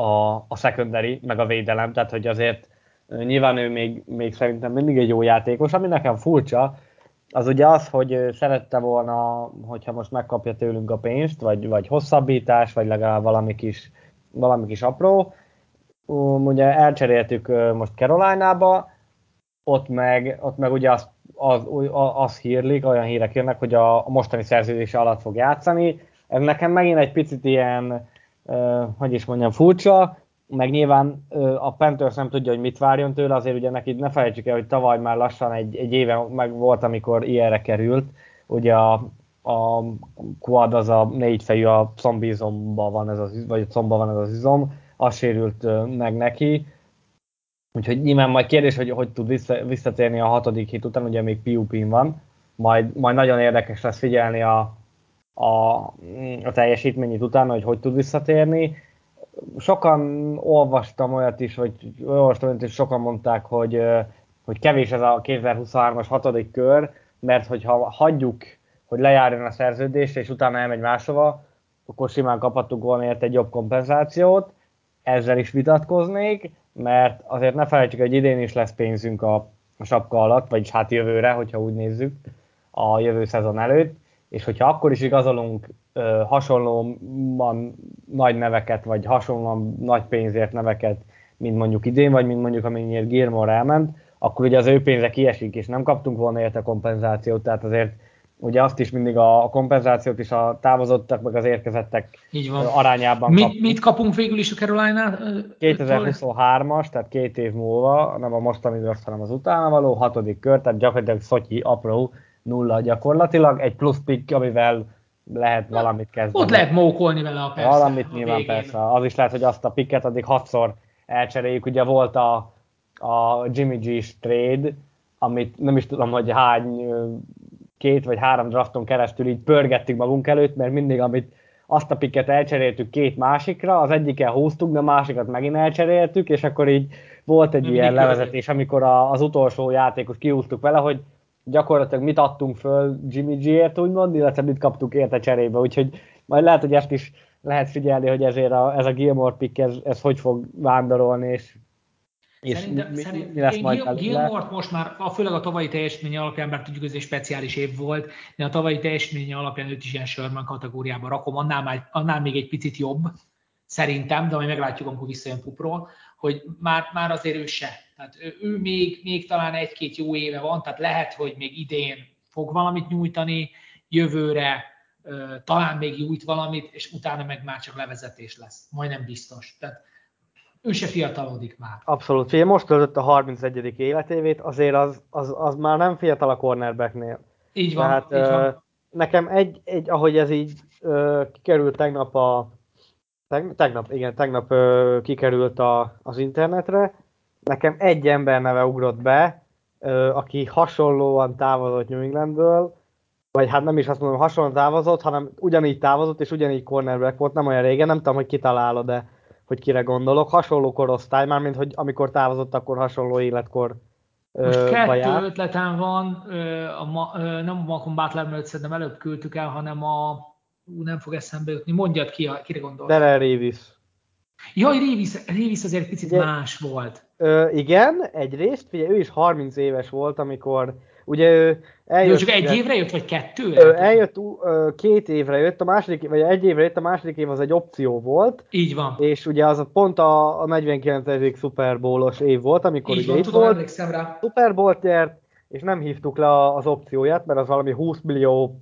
[0.00, 2.68] a, a secondary, meg a védelem, tehát hogy azért
[3.06, 6.74] nyilván ő még, még szerintem mindig egy jó játékos, ami nekem furcsa,
[7.28, 12.72] az ugye az, hogy szerette volna, hogyha most megkapja tőlünk a pénzt, vagy, vagy hosszabbítás,
[12.72, 13.90] vagy legalább valami kis,
[14.30, 15.34] valami kis apró.
[16.44, 18.90] Ugye elcseréltük most Caroline-ba,
[19.64, 21.66] ott meg, ott meg ugye az, az,
[22.14, 26.70] az hírlik, olyan hírek jönnek, hogy a, a mostani szerződése alatt fog játszani, ez nekem
[26.70, 28.08] megint egy picit ilyen,
[28.42, 30.16] uh, hogy is mondjam, furcsa,
[30.46, 34.10] meg nyilván uh, a Panthers nem tudja, hogy mit várjon tőle, azért ugye neki ne
[34.10, 38.04] felejtsük el, hogy tavaly már lassan egy, egy éve meg volt, amikor ilyenre került,
[38.46, 38.92] ugye a,
[39.42, 39.82] a
[40.38, 44.32] quad az a négy fejű, a combizomba van ez az, vagy a van ez az
[44.32, 45.66] izom, az sérült
[45.96, 46.66] meg neki,
[47.74, 51.42] Úgyhogy nyilván majd kérdés, hogy hogy tud vissza, visszatérni a hatodik hit után, ugye még
[51.42, 52.22] pup van,
[52.54, 54.76] majd, majd nagyon érdekes lesz figyelni a,
[55.34, 55.76] a,
[56.44, 58.76] a teljesítményét utána, hogy hogy tud visszatérni.
[59.58, 61.72] Sokan olvastam olyat is, vagy
[62.04, 63.82] olvastam olyat is, sokan mondták, hogy,
[64.44, 68.42] hogy kevés ez a 2023-as hatodik kör, mert hogyha hagyjuk,
[68.84, 71.44] hogy lejárjon a szerződés, és utána elmegy máshova,
[71.86, 74.52] akkor simán kaphattuk volna ért egy jobb kompenzációt.
[75.02, 79.34] Ezzel is vitatkoznék, mert azért ne felejtsük, hogy idén is lesz pénzünk a,
[79.76, 82.14] a sapka alatt, vagyis hát jövőre, hogyha úgy nézzük,
[82.70, 84.00] a jövő szezon előtt
[84.32, 87.74] és hogyha akkor is igazolunk ö, hasonlóan
[88.12, 91.00] nagy neveket, vagy hasonlóan nagy pénzért neveket,
[91.36, 95.54] mint mondjuk idén, vagy mint mondjuk amennyiért Gilmore elment, akkor ugye az ő pénze kiesik,
[95.54, 97.92] és nem kaptunk volna érte kompenzációt, tehát azért
[98.42, 102.66] ugye azt is mindig a, a kompenzációt is a távozottak, meg az érkezettek Így van.
[102.66, 105.18] arányában mit, mit kapunk végül is a Carolina?
[105.60, 110.60] 2023-as, tehát két év múlva, nem a mostani draft, hanem az utána való, hatodik kör,
[110.60, 112.12] tehát gyakorlatilag Szotyi apró
[112.42, 114.86] nulla gyakorlatilag, egy plusz pick, amivel
[115.32, 116.44] lehet valamit kezdeni.
[116.44, 117.70] Ott lehet mókolni vele a persze.
[117.70, 118.54] Valamit a nyilván végén.
[118.54, 118.92] persze.
[118.92, 120.74] Az is lehet, hogy azt a picket addig hatszor
[121.06, 121.66] elcseréljük.
[121.66, 122.52] Ugye volt a,
[122.94, 124.72] a Jimmy g trade,
[125.18, 126.92] amit nem is tudom, hogy hány,
[127.82, 131.32] két vagy három drafton keresztül így pörgettük magunk előtt, mert mindig, amit
[131.66, 136.44] azt a picket elcseréltük két másikra, az egyiken húztuk, de a másikat megint elcseréltük, és
[136.44, 136.86] akkor így
[137.24, 141.00] volt egy ilyen levezetés, amikor a, az utolsó játékos kiúztuk vele, hogy
[141.44, 146.60] gyakorlatilag mit adtunk föl Jimmy G-ért úgymond, illetve mit kaptuk érte cserébe, úgyhogy majd lehet,
[146.60, 150.20] hogy ezt is lehet figyelni, hogy ezért a, ez a Gilmore pick, ez, ez hogy
[150.20, 151.56] fog vándorolni, és
[152.42, 155.68] és szerintem, mi, szerint, mi lesz én majd Gilmore most már, a, főleg a tavalyi
[155.68, 159.84] teljesítmény alapján, mert tudjuk, ez egy speciális év volt, de a tavalyi teljesítmény alapján őt
[159.84, 163.08] is ilyen Sherman kategóriába rakom, annál, már, annál még egy picit jobb,
[163.66, 167.68] szerintem, de majd meglátjuk, amikor visszajön Pupról, hogy már, már azért ő se.
[167.96, 171.96] Tehát ő, ő még, még talán egy-két jó éve van, tehát lehet, hogy még idén
[172.22, 173.50] fog valamit nyújtani,
[173.88, 174.64] jövőre
[175.44, 178.66] talán még nyújt valamit, és utána meg már csak levezetés lesz.
[178.70, 179.56] Majdnem biztos.
[179.60, 179.90] Tehát
[180.62, 181.78] ő se fiatalodik már.
[181.84, 182.28] Abszolút.
[182.28, 183.78] Figyelj, most töltött a 31.
[183.78, 187.18] életévét, azért az, az, az már nem fiatal a cornerbacknél.
[187.52, 188.62] Így van, Tehát, így van.
[188.90, 192.48] Nekem egy, egy, ahogy ez így uh, kikerült tegnap a
[193.56, 196.94] tegnap, igen, tegnap uh, kikerült a, az internetre,
[197.40, 199.42] nekem egy ember neve ugrott be,
[199.78, 202.74] uh, aki hasonlóan távozott New Englandből,
[203.32, 207.32] vagy hát nem is azt mondom, hasonlóan távozott, hanem ugyanígy távozott, és ugyanígy cornerback volt,
[207.32, 209.08] nem olyan régen, nem tudom, hogy kitalálod, de
[209.52, 210.30] hogy kire gondolok.
[210.30, 213.76] Hasonló korosztály, már mint hogy amikor távozott, akkor hasonló életkor
[214.32, 215.22] most ö, kettő baját.
[215.22, 219.48] ötletem van, ö, a ma, ö, nem a Malcolm Butler mert szerintem előbb küldtük el,
[219.48, 220.12] hanem a,
[220.64, 222.90] ú, nem fog eszembe jutni, mondjad ki, kire gondolsz.
[222.90, 223.58] Darrell Revis.
[224.54, 227.04] Jaj, Revis, Revis azért picit Ugye, más volt.
[227.16, 230.74] Ö, igen, egyrészt, ugye ő is 30 éves volt, amikor
[231.04, 232.20] Ugye ő eljött...
[232.20, 233.54] Jó, csak egy évre jött, vagy kettő?
[233.56, 234.14] Ő eljött,
[234.76, 238.00] két évre jött, a második, vagy egy évre jött, a második év az egy opció
[238.00, 238.44] volt.
[238.50, 238.96] Így van.
[238.98, 241.38] És ugye az pont a, a 49.
[241.38, 243.76] Super Bowl-os év volt, amikor Így ugye van, tudom, volt.
[243.76, 244.18] rá.
[244.20, 248.60] Super Bowl-t nyert, és nem hívtuk le az opcióját, mert az valami 20 millió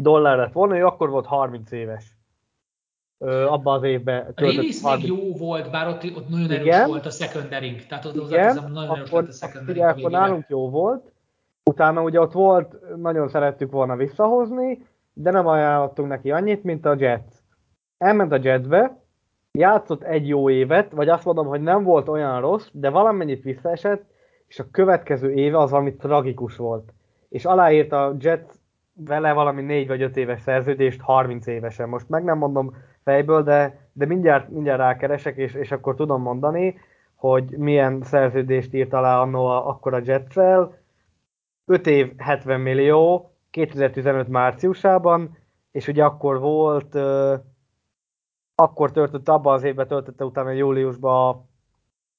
[0.00, 2.16] dollár lett volna, ő akkor volt 30 éves.
[3.48, 4.34] Abban az évben.
[4.36, 4.42] A
[4.82, 5.06] 30...
[5.06, 6.88] jó volt, bár ott, ott nagyon erős Igen.
[6.88, 10.70] volt a secondary tehát ott Igen, az nagyon erős volt a secondary akkor nálunk jó
[10.70, 11.11] volt,
[11.70, 16.94] Utána ugye ott volt, nagyon szerettük volna visszahozni, de nem ajánlottunk neki annyit, mint a
[16.98, 17.34] Jets.
[17.98, 19.02] Elment a Jetsbe,
[19.52, 24.04] játszott egy jó évet, vagy azt mondom, hogy nem volt olyan rossz, de valamennyit visszaesett,
[24.46, 26.92] és a következő éve az valami tragikus volt.
[27.28, 28.52] És aláírt a Jets
[28.94, 31.88] vele valami négy vagy öt éves szerződést 30 évesen.
[31.88, 36.78] Most meg nem mondom fejből, de, de mindjárt, mindjárt rákeresek, és, és akkor tudom mondani,
[37.14, 40.81] hogy milyen szerződést írt alá annó akkor a Jetsel,
[41.64, 45.36] 5 év 70 millió 2015 márciusában,
[45.70, 46.94] és ugye akkor volt,
[48.54, 51.46] akkor töltött, abban az évben töltötte utána júliusban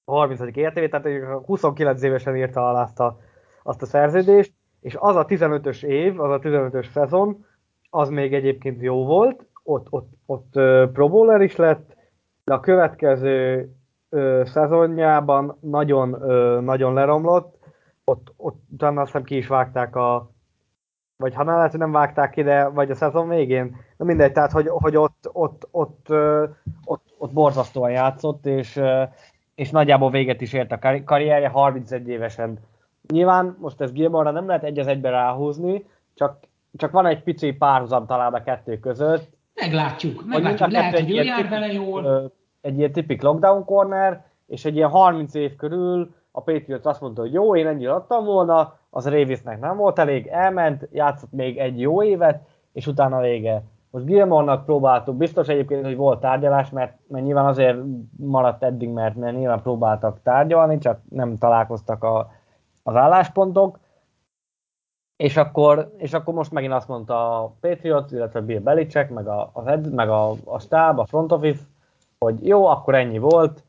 [0.06, 0.40] a 30.
[0.56, 3.20] értévét, tehát 29 évesen írta alá azt a,
[3.64, 7.46] azt a szerződést, és az a 15-ös év, az a 15-ös szezon,
[7.90, 10.52] az még egyébként jó volt, ott, ott, ott
[10.92, 11.96] Pro Bowler is lett,
[12.44, 13.70] de a következő
[14.10, 17.63] uh, szezonjában nagyon, uh, nagyon leromlott,
[18.06, 20.32] ott, ott utána azt hiszem ki is vágták a
[21.18, 24.32] vagy ha nem lehet, hogy nem vágták ki, de vagy a szezon végén, de mindegy,
[24.32, 26.08] tehát hogy, hogy ott, ott, ott,
[26.86, 28.82] ott, ott, borzasztóan játszott, és,
[29.56, 32.60] és nagyjából véget is ért a karrierje 31 évesen.
[33.08, 36.40] Nyilván most ez Gilmore nem lehet egy az egybe ráhúzni, csak,
[36.78, 39.30] csak van egy pici párhuzam talán a kettő között.
[39.54, 40.72] Meglátjuk, meglátjuk.
[40.72, 42.32] Lehet, hogy ő jár vele jól.
[42.62, 47.22] Egy ilyen tipik lockdown corner, és egy ilyen 30 év körül a Patriots azt mondta,
[47.22, 51.80] hogy jó, én ennyit adtam volna, az Ravisnek nem volt elég, elment, játszott még egy
[51.80, 53.64] jó évet, és utána vége.
[53.90, 57.78] Most Gilmore-nak próbáltuk, biztos egyébként, hogy volt tárgyalás, mert, mert nyilván azért
[58.18, 62.32] maradt eddig, mert, mert nyilván próbáltak tárgyalni, csak nem találkoztak a,
[62.84, 63.80] az álláspontok.
[65.16, 69.50] És akkor, és akkor most megint azt mondta a Patriots, illetve Bill Belichick, meg a,
[69.54, 71.64] az ed, meg a, a stáb, a front office,
[72.20, 73.64] hogy jó, akkor ennyi volt,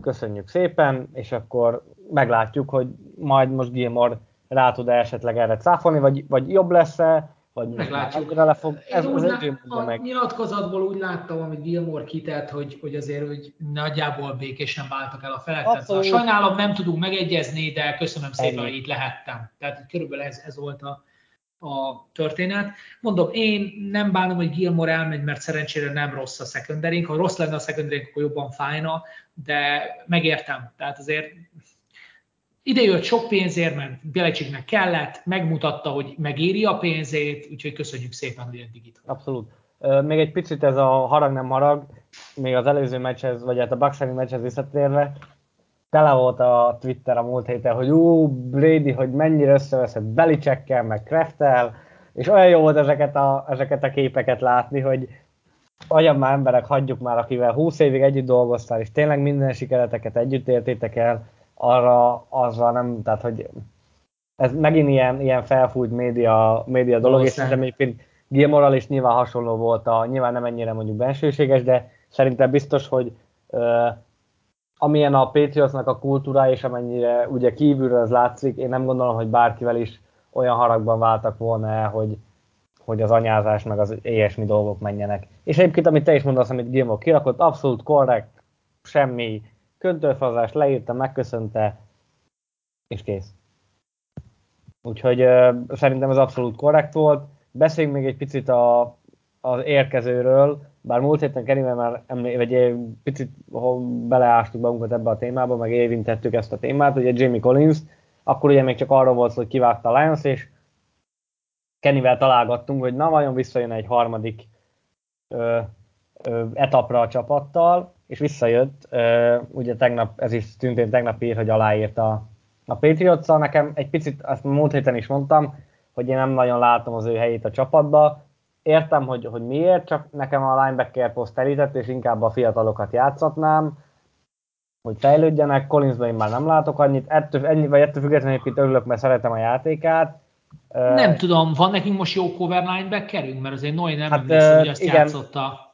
[0.00, 2.86] köszönjük szépen, és akkor meglátjuk, hogy
[3.18, 4.18] majd most Gilmore
[4.48, 8.34] rá tud esetleg erre cáfolni, vagy, vagy jobb lesz-e, vagy meglátjuk.
[8.34, 10.00] Le fog, ez, Én ez úgy a meg.
[10.00, 15.38] nyilatkozatból úgy láttam, amit Gilmore kitett, hogy, hogy azért hogy nagyjából békésen váltak el a
[15.38, 15.64] felek.
[15.64, 18.68] Tehát, sajnálom, nem tudunk megegyezni, de köszönöm szépen, Ennyi.
[18.68, 19.50] hogy itt lehettem.
[19.58, 21.02] Tehát körülbelül ez, ez volt a,
[21.60, 22.70] a történet.
[23.00, 27.36] Mondom, én nem bánom, hogy Gilmore elmegy, mert szerencsére nem rossz a secondary Ha rossz
[27.36, 29.02] lenne a secondary akkor jobban fájna,
[29.44, 30.72] de megértem.
[30.76, 31.26] Tehát azért
[32.62, 38.44] ide jött sok pénzért, mert Belecsiknek kellett, megmutatta, hogy megéri a pénzét, úgyhogy köszönjük szépen,
[38.44, 39.50] hogy eddig itt Abszolút.
[40.02, 41.86] Még egy picit ez a harag nem harag,
[42.34, 45.12] még az előző meccshez, vagy hát a Bucks meccshez visszatérve,
[45.90, 51.02] tele volt a Twitter a múlt héten, hogy ú, Brady, hogy mennyire összeveszett Belicsekkel, meg
[51.02, 51.74] Kreftel,
[52.14, 55.08] és olyan jó volt ezeket a, ezeket a képeket látni, hogy
[55.88, 60.48] olyan már emberek, hagyjuk már, akivel 20 évig együtt dolgoztál, és tényleg minden sikereteket együtt
[60.48, 63.48] értétek el, arra, arra nem, tehát hogy
[64.36, 69.56] ez megint ilyen, ilyen felfújt média, média dolog, és szerintem egyébként Gilmoral is nyilván hasonló
[69.56, 73.12] volt, a, nyilván nem ennyire mondjuk bensőséges, de szerintem biztos, hogy
[73.46, 73.88] uh,
[74.78, 79.26] amilyen a Patriotsnak a kultúrája, és amennyire ugye kívülről ez látszik, én nem gondolom, hogy
[79.26, 80.00] bárkivel is
[80.30, 82.16] olyan haragban váltak volna el, hogy,
[82.78, 85.26] hogy az anyázás meg az ilyesmi dolgok menjenek.
[85.44, 88.42] És egyébként, amit te is mondasz, amit Gilmore kirakott, abszolút korrekt,
[88.82, 89.42] semmi
[89.78, 91.78] köntőfazás, leírta, megköszönte,
[92.86, 93.34] és kész.
[94.82, 97.28] Úgyhogy uh, szerintem ez abszolút korrekt volt.
[97.50, 98.97] Beszéljünk még egy picit a,
[99.40, 103.30] az érkezőről, bár múlt héten Kerivel már emlé, vagy egy picit
[104.08, 107.78] beleástuk magunkat ebbe a témába, meg érintettük ezt a témát, ugye Jamie Collins,
[108.22, 110.48] akkor ugye még csak arról volt hogy kivágta a Lions, és
[111.80, 114.48] Kennyvel találgattunk, hogy na vajon visszajön egy harmadik
[115.28, 115.58] ö,
[116.22, 121.50] ö, etapra a csapattal, és visszajött, ö, ugye tegnap, ez is szintén tegnap ír, hogy
[121.50, 122.22] aláírt a,
[122.66, 125.54] a patriots nekem egy picit, azt múlt héten is mondtam,
[125.92, 128.27] hogy én nem nagyon látom az ő helyét a csapatba,
[128.68, 133.78] értem, hogy, hogy miért, csak nekem a linebacker poszt elített, és inkább a fiatalokat játszatnám,
[134.82, 138.84] hogy fejlődjenek, Collinsban én már nem látok annyit, ettől, ennyi, vagy ettől függetlenül itt örülök,
[138.84, 140.18] mert szeretem a játékát.
[140.72, 144.58] Nem uh, tudom, van nekünk most jó cover linebackerünk, mert azért Noé nem hát, emlékszem,
[144.58, 145.66] hogy azt igen, játszotta.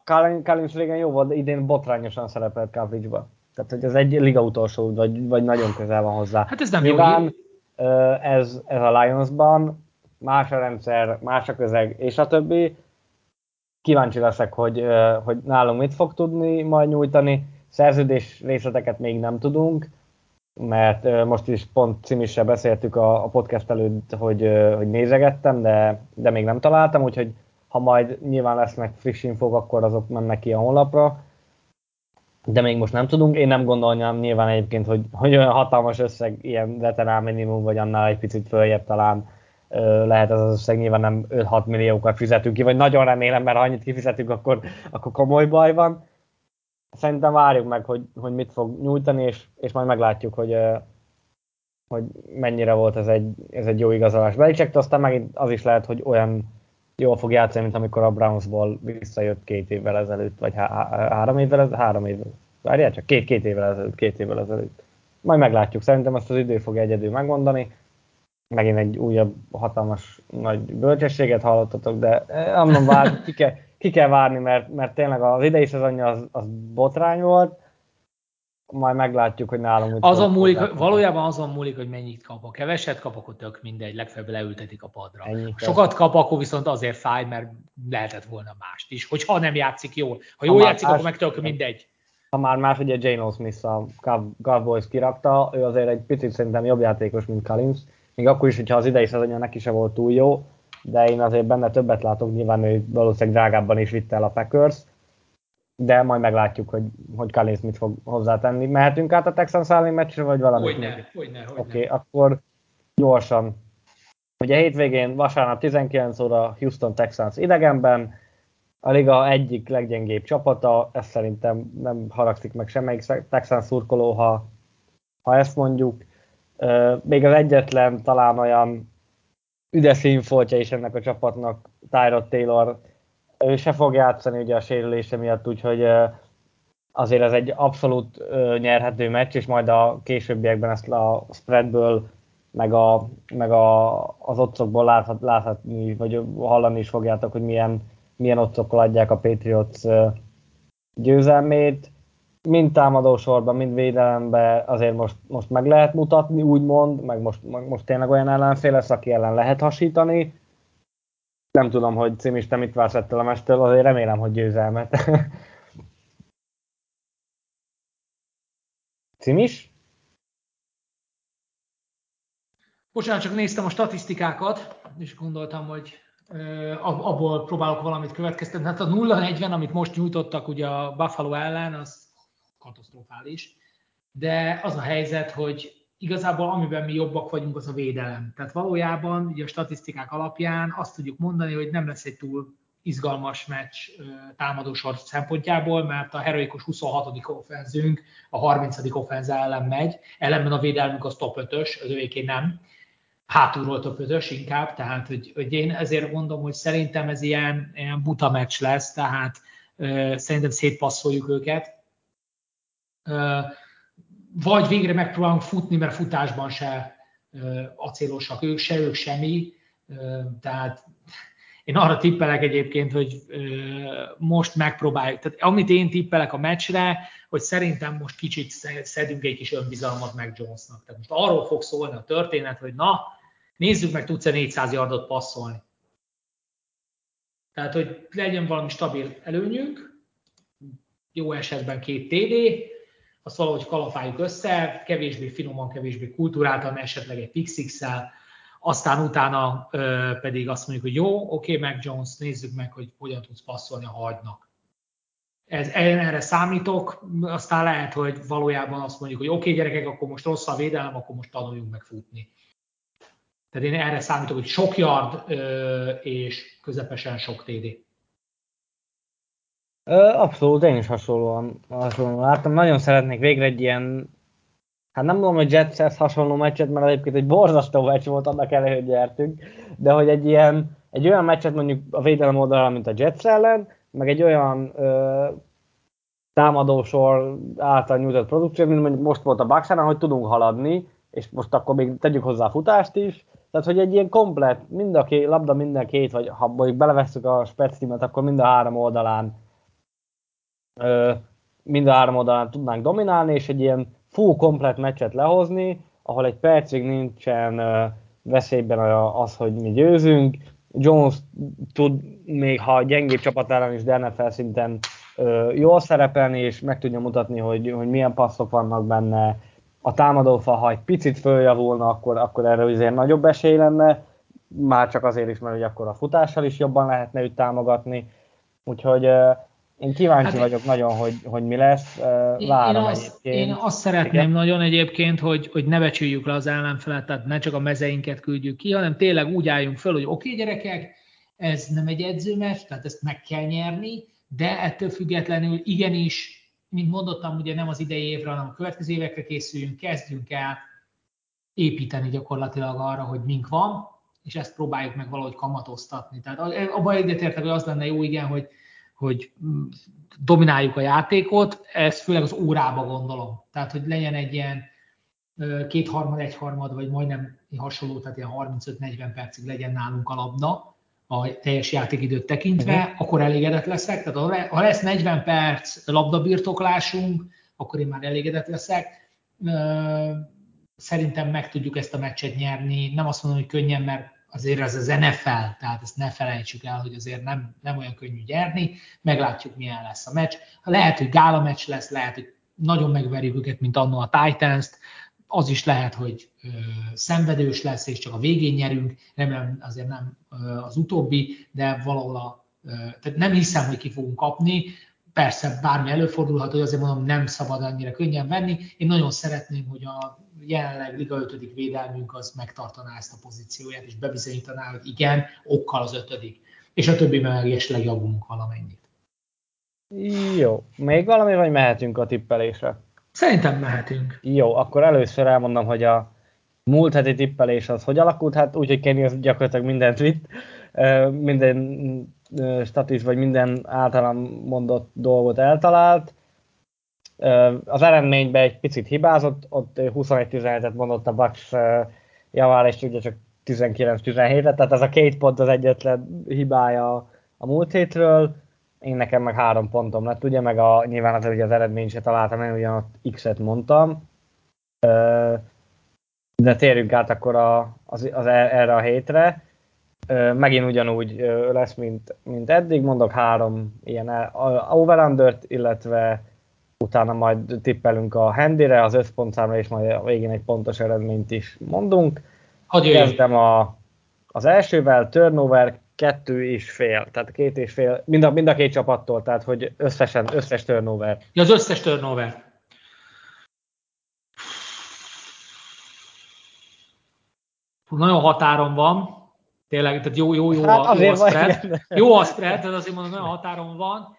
[0.45, 3.29] Collins régen jó volt, de idén botrányosan szerepelt coverage-ba.
[3.55, 6.45] Tehát, hogy ez egy liga utolsó, vagy, vagy nagyon közel van hozzá.
[6.49, 7.87] Hát ez nem Nyilván, jó.
[8.23, 9.85] Ez, ez a Lionsban,
[10.19, 12.77] más a rendszer, más a közeg, és a többi.
[13.85, 14.85] Kíváncsi leszek, hogy,
[15.25, 17.47] hogy nálunk mit fog tudni majd nyújtani.
[17.69, 19.89] Szerződés részleteket még nem tudunk,
[20.61, 26.45] mert most is pont címissel beszéltük a, podcast előtt, hogy, hogy nézegettem, de, de még
[26.45, 27.33] nem találtam, úgyhogy
[27.69, 31.19] ha majd nyilván lesznek friss infók, akkor azok mennek ki a honlapra,
[32.45, 33.37] de még most nem tudunk.
[33.37, 38.07] Én nem gondolnám nyilván egyébként, hogy, hogy olyan hatalmas összeg, ilyen veterán minimum, vagy annál
[38.09, 39.29] egy picit följebb talán
[40.07, 43.63] lehet ez az összeg, nyilván nem 5-6 milliókat fizetünk ki, vagy nagyon remélem, mert ha
[43.63, 44.61] annyit kifizetünk, akkor,
[44.91, 46.05] akkor komoly baj van.
[46.93, 50.57] Szerintem várjuk meg, hogy, hogy mit fog nyújtani, és, és majd meglátjuk, hogy,
[51.89, 52.05] hogy
[52.35, 54.35] mennyire volt ez egy, ez egy jó igazolás.
[54.35, 56.53] Belicsektől aztán megint az is lehet, hogy olyan
[56.97, 61.39] jól fog játszani, mint amikor a Brownsból visszajött két évvel ezelőtt, vagy há- há- három
[61.39, 62.33] évvel ezelőtt, három évvel.
[62.61, 64.83] Várjál csak, két, két évvel ezelőtt, két évvel ezelőtt.
[65.21, 67.73] Majd meglátjuk, szerintem azt az idő fog egyedül megmondani
[68.55, 72.25] megint egy újabb hatalmas nagy bölcsességet hallottatok, de
[72.57, 76.29] mondom, eh, vár, ki, kell, ki kell várni, mert, mert tényleg az idei szezonja az,
[76.33, 77.59] az botrány volt,
[78.75, 79.97] majd meglátjuk, hogy nálunk...
[80.01, 82.43] Azon múlik, hogy, valójában azon múlik, hogy mennyit kap.
[82.43, 85.25] Ha keveset kap, akkor tök mindegy, legfeljebb leültetik a padra.
[85.25, 87.53] Ennyi Sokat kap, akkor viszont azért fáj, mert
[87.91, 89.09] lehetett volna mást is.
[89.09, 90.19] Hogyha nem játszik jól.
[90.37, 91.87] Ha jól ha játszik, más, akkor meg tök mindegy.
[92.31, 93.87] Ha már más, ugye Jane Smith a
[94.43, 97.79] Cowboys kirakta, ő azért egy picit szerintem jobb játékos, mint Collins,
[98.15, 100.45] még akkor is, hogyha az idei szezonja neki se volt túl jó,
[100.83, 104.83] de én azért benne többet látok, nyilván ő valószínűleg drágábban is vitte el a Packers,
[105.83, 106.83] de majd meglátjuk, hogy,
[107.17, 108.67] hogy Collins mit fog hozzátenni.
[108.67, 110.65] Mehetünk át a Texans elleni meccsre, vagy valami?
[110.65, 111.61] Hogyne, hogyne, hogyne.
[111.61, 112.41] Oké, okay, akkor
[112.95, 113.63] gyorsan.
[114.45, 118.15] Ugye hétvégén vasárnap 19 óra Houston Texans idegenben,
[118.81, 124.49] a liga egyik leggyengébb csapata, ez szerintem nem haragszik meg semmelyik Texans szurkoló, ha,
[125.23, 126.05] ha ezt mondjuk
[127.03, 128.93] még az egyetlen talán olyan
[129.71, 132.81] üdes színfoltja is ennek a csapatnak, Tyrod Taylor,
[133.39, 135.87] ő se fog játszani ugye a sérülése miatt, úgyhogy
[136.93, 138.23] azért ez egy abszolút
[138.59, 142.09] nyerhető meccs, és majd a későbbiekben ezt a spreadből,
[142.51, 147.83] meg, a, meg a, az otcokból láthat, láthatni, vagy hallani is fogjátok, hogy milyen,
[148.17, 149.81] milyen otcokkal adják a Patriots
[150.95, 151.91] győzelmét
[152.49, 158.11] mind támadósorban, mind védelemben azért most, most meg lehet mutatni, úgymond, meg most, most tényleg
[158.11, 160.41] olyan ellenfél lesz, aki ellen lehet hasítani.
[161.51, 164.97] Nem tudom, hogy Cimiste mit vársz ettől a mestől, azért remélem, hogy győzelmet.
[169.19, 169.73] Cimis?
[172.93, 175.99] Bocsánat, csak néztem a statisztikákat, és gondoltam, hogy
[176.83, 178.67] abból próbálok valamit következtetni.
[178.67, 182.04] Hát a 0-40, amit most nyújtottak ugye a Buffalo ellen, az
[182.65, 183.57] katasztrofális,
[184.13, 188.33] de az a helyzet, hogy igazából amiben mi jobbak vagyunk, az a védelem.
[188.37, 193.47] Tehát valójában ugye a statisztikák alapján azt tudjuk mondani, hogy nem lesz egy túl izgalmas
[193.47, 193.77] meccs
[194.37, 197.27] támadósor szempontjából, mert a heroikus 26.
[197.27, 198.95] offenzünk a 30.
[198.95, 202.61] offenz ellen megy, ellenben a védelmünk az top 5-ös, az övéké nem,
[203.27, 208.03] hátulról top 5-ös inkább, tehát hogy, hogy én ezért mondom, hogy szerintem ez ilyen, ilyen
[208.03, 209.41] buta meccs lesz, tehát
[209.77, 211.74] ö, szerintem szétpasszoljuk őket,
[214.35, 216.97] vagy végre megpróbálunk futni, mert futásban se
[217.77, 219.53] acélosak ők, se ők semmi,
[220.41, 220.85] tehát
[221.65, 223.23] én arra tippelek egyébként, hogy
[224.19, 225.21] most megpróbáljuk.
[225.21, 228.51] Tehát amit én tippelek a meccsre, hogy szerintem most kicsit
[228.83, 230.85] szedünk egy kis önbizalmat meg Jonesnak.
[230.85, 233.01] Tehát most arról fog szólni a történet, hogy na,
[233.57, 235.63] nézzük meg, tudsz-e 400 yardot passzolni.
[237.53, 240.03] Tehát, hogy legyen valami stabil előnyünk,
[241.13, 242.63] jó esetben két TD,
[243.27, 247.81] azt valahogy kalapáljuk össze, kevésbé finoman, kevésbé kultúráltan, esetleg egy pixix
[248.67, 253.23] aztán utána ö, pedig azt mondjuk, hogy jó, oké, meg Jones, nézzük meg, hogy hogyan
[253.23, 254.49] tudsz passzolni, ha hagynak.
[255.47, 260.49] Ez, erre számítok, aztán lehet, hogy valójában azt mondjuk, hogy oké, gyerekek, akkor most rossz
[260.49, 262.33] a védelem, akkor most tanuljunk meg futni.
[263.51, 267.84] Tehát én erre számítok, hogy sok yard ö, és közepesen sok TD.
[269.85, 272.53] Abszolút, én is hasonlóan, hasonlóan láttam.
[272.53, 274.11] Nagyon szeretnék végre egy ilyen,
[274.93, 278.75] hát nem mondom, hogy Jetshez hasonló meccset, mert egyébként egy borzasztó meccs volt, annak ellenére,
[278.75, 279.43] hogy gyertünk,
[279.77, 283.69] de hogy egy ilyen, egy olyan meccset mondjuk a védelem oldalán, mint a Jets ellen,
[283.91, 285.29] meg egy olyan ö,
[286.33, 291.55] támadósor által nyújtott produkció, mint mondjuk most volt a bucks hogy tudunk haladni, és most
[291.55, 295.27] akkor még tegyük hozzá a futást is, tehát, hogy egy ilyen komplet, mind a két,
[295.27, 299.43] labda minden két, vagy ha mondjuk belevesszük a specimet, akkor mind a három oldalán
[301.63, 306.35] mind a három oldalán tudnánk dominálni, és egy ilyen full komplet meccset lehozni, ahol egy
[306.35, 307.61] percig nincsen
[308.23, 308.79] veszélyben
[309.15, 310.37] az, hogy mi győzünk.
[310.79, 311.15] Jones
[311.73, 314.79] tud még, ha gyengébb csapat ellen is, de NFL szinten
[315.55, 319.39] jól szerepelni, és meg tudja mutatni, hogy, hogy milyen passzok vannak benne.
[319.81, 324.03] A támadófa, ha egy picit följavulna, akkor, akkor erre azért nagyobb esély lenne,
[324.47, 328.11] már csak azért is, mert hogy akkor a futással is jobban lehetne őt támogatni.
[328.65, 329.09] Úgyhogy
[329.79, 331.97] én kíváncsi hát, vagyok nagyon, hogy, hogy mi lesz.
[332.39, 333.49] Várom én azt, egyébként.
[333.49, 334.31] Én azt szeretném Igen.
[334.31, 338.57] nagyon egyébként, hogy, hogy ne becsüljük le az ellenfelet, tehát ne csak a mezeinket küldjük
[338.57, 340.95] ki, hanem tényleg úgy álljunk föl, hogy oké okay, gyerekek,
[341.37, 347.37] ez nem egy edzőmes, tehát ezt meg kell nyerni, de ettől függetlenül igenis, mint mondottam,
[347.37, 350.59] ugye nem az idei évre, hanem a következő évekre készüljünk, kezdjünk el
[351.55, 353.89] építeni gyakorlatilag arra, hogy mink van,
[354.23, 356.21] és ezt próbáljuk meg valahogy kamatoztatni.
[356.21, 358.49] Tehát abban egyetértek, hogy az lenne jó, igen, hogy
[358.95, 359.33] hogy
[360.25, 363.43] domináljuk a játékot, ez főleg az órába gondolom.
[363.53, 364.63] Tehát, hogy legyen egy ilyen
[365.69, 370.77] kétharmad, egyharmad, vagy majdnem hasonló, tehát ilyen 35-40 percig legyen nálunk a labda,
[371.07, 373.01] a teljes játékidőt tekintve, uh-huh.
[373.01, 374.03] akkor elégedett leszek.
[374.03, 377.25] Tehát ha lesz 40 perc labdabirtoklásunk,
[377.57, 378.87] akkor én már elégedett leszek.
[380.77, 382.95] Szerintem meg tudjuk ezt a meccset nyerni.
[382.95, 386.81] Nem azt mondom, hogy könnyen, mert azért ez az NFL, tehát ezt ne felejtsük el,
[386.81, 390.35] hogy azért nem, nem olyan könnyű gyerni, meglátjuk milyen lesz a meccs.
[390.63, 394.79] Lehet, hogy gála meccs lesz, lehet, hogy nagyon megverjük őket, mint annó a Titans-t,
[395.27, 396.49] az is lehet, hogy ö,
[396.95, 402.17] szenvedős lesz, és csak a végén nyerünk, remélem azért nem ö, az utóbbi, de valahol
[402.17, 404.65] a, ö, tehát nem hiszem, hogy ki fogunk kapni,
[405.15, 408.59] persze bármi előfordulhat, hogy azért mondom, nem szabad annyira könnyen venni.
[408.77, 411.55] Én nagyon szeretném, hogy a jelenleg Liga 5.
[411.55, 416.41] védelmünk az megtartaná ezt a pozícióját, és bebizonyítaná, hogy igen, okkal az ötödik.
[416.75, 418.83] És a többi meg esetleg javulunk valamennyit.
[420.37, 420.65] Jó.
[420.77, 422.81] Még valami, vagy mehetünk a tippelésre?
[423.13, 424.19] Szerintem mehetünk.
[424.23, 426.13] Jó, akkor először elmondom, hogy a
[426.63, 430.27] múlt heti tippelés az hogy alakult, hát úgy, hogy Kenny az gyakorlatilag mindent vitt,
[431.11, 432.15] minden
[432.65, 436.15] statis, vagy minden általam mondott dolgot eltalált,
[437.65, 441.53] az eredményben egy picit hibázott, ott 21-17-et mondott a Bucks
[442.31, 443.15] javál, és ugye csak
[443.45, 448.35] 19-17-et, tehát ez a két pont az egyetlen hibája a múlt hétről,
[448.79, 452.01] én nekem meg három pontom lett, ugye, meg a, nyilván az, ugye az eredményt se
[452.01, 454.09] találtam, én ugyan X-et mondtam,
[456.43, 459.43] de térjünk át akkor a, az, az, erre a hétre.
[460.35, 461.17] Megint ugyanúgy
[461.53, 464.31] lesz, mint, mint eddig, mondok három ilyen
[464.71, 466.23] over illetve
[466.85, 471.57] utána majd tippelünk a handire, az összpontszámra, és majd a végén egy pontos eredményt is
[471.61, 472.21] mondunk.
[472.67, 473.77] Hogy Kezdem a,
[474.27, 478.73] az elsővel, turnover kettő és fél, tehát két és fél, mind a, mind a két
[478.73, 481.19] csapattól, tehát hogy összesen, összes turnover.
[481.33, 482.43] Ja, az összes turnover.
[487.89, 489.24] Nagyon határon van,
[489.75, 491.81] tényleg, tehát jó, jó, jó, hát a, jó a spread.
[491.89, 494.17] Jó a spread, tehát azért mondom, nagyon határon van.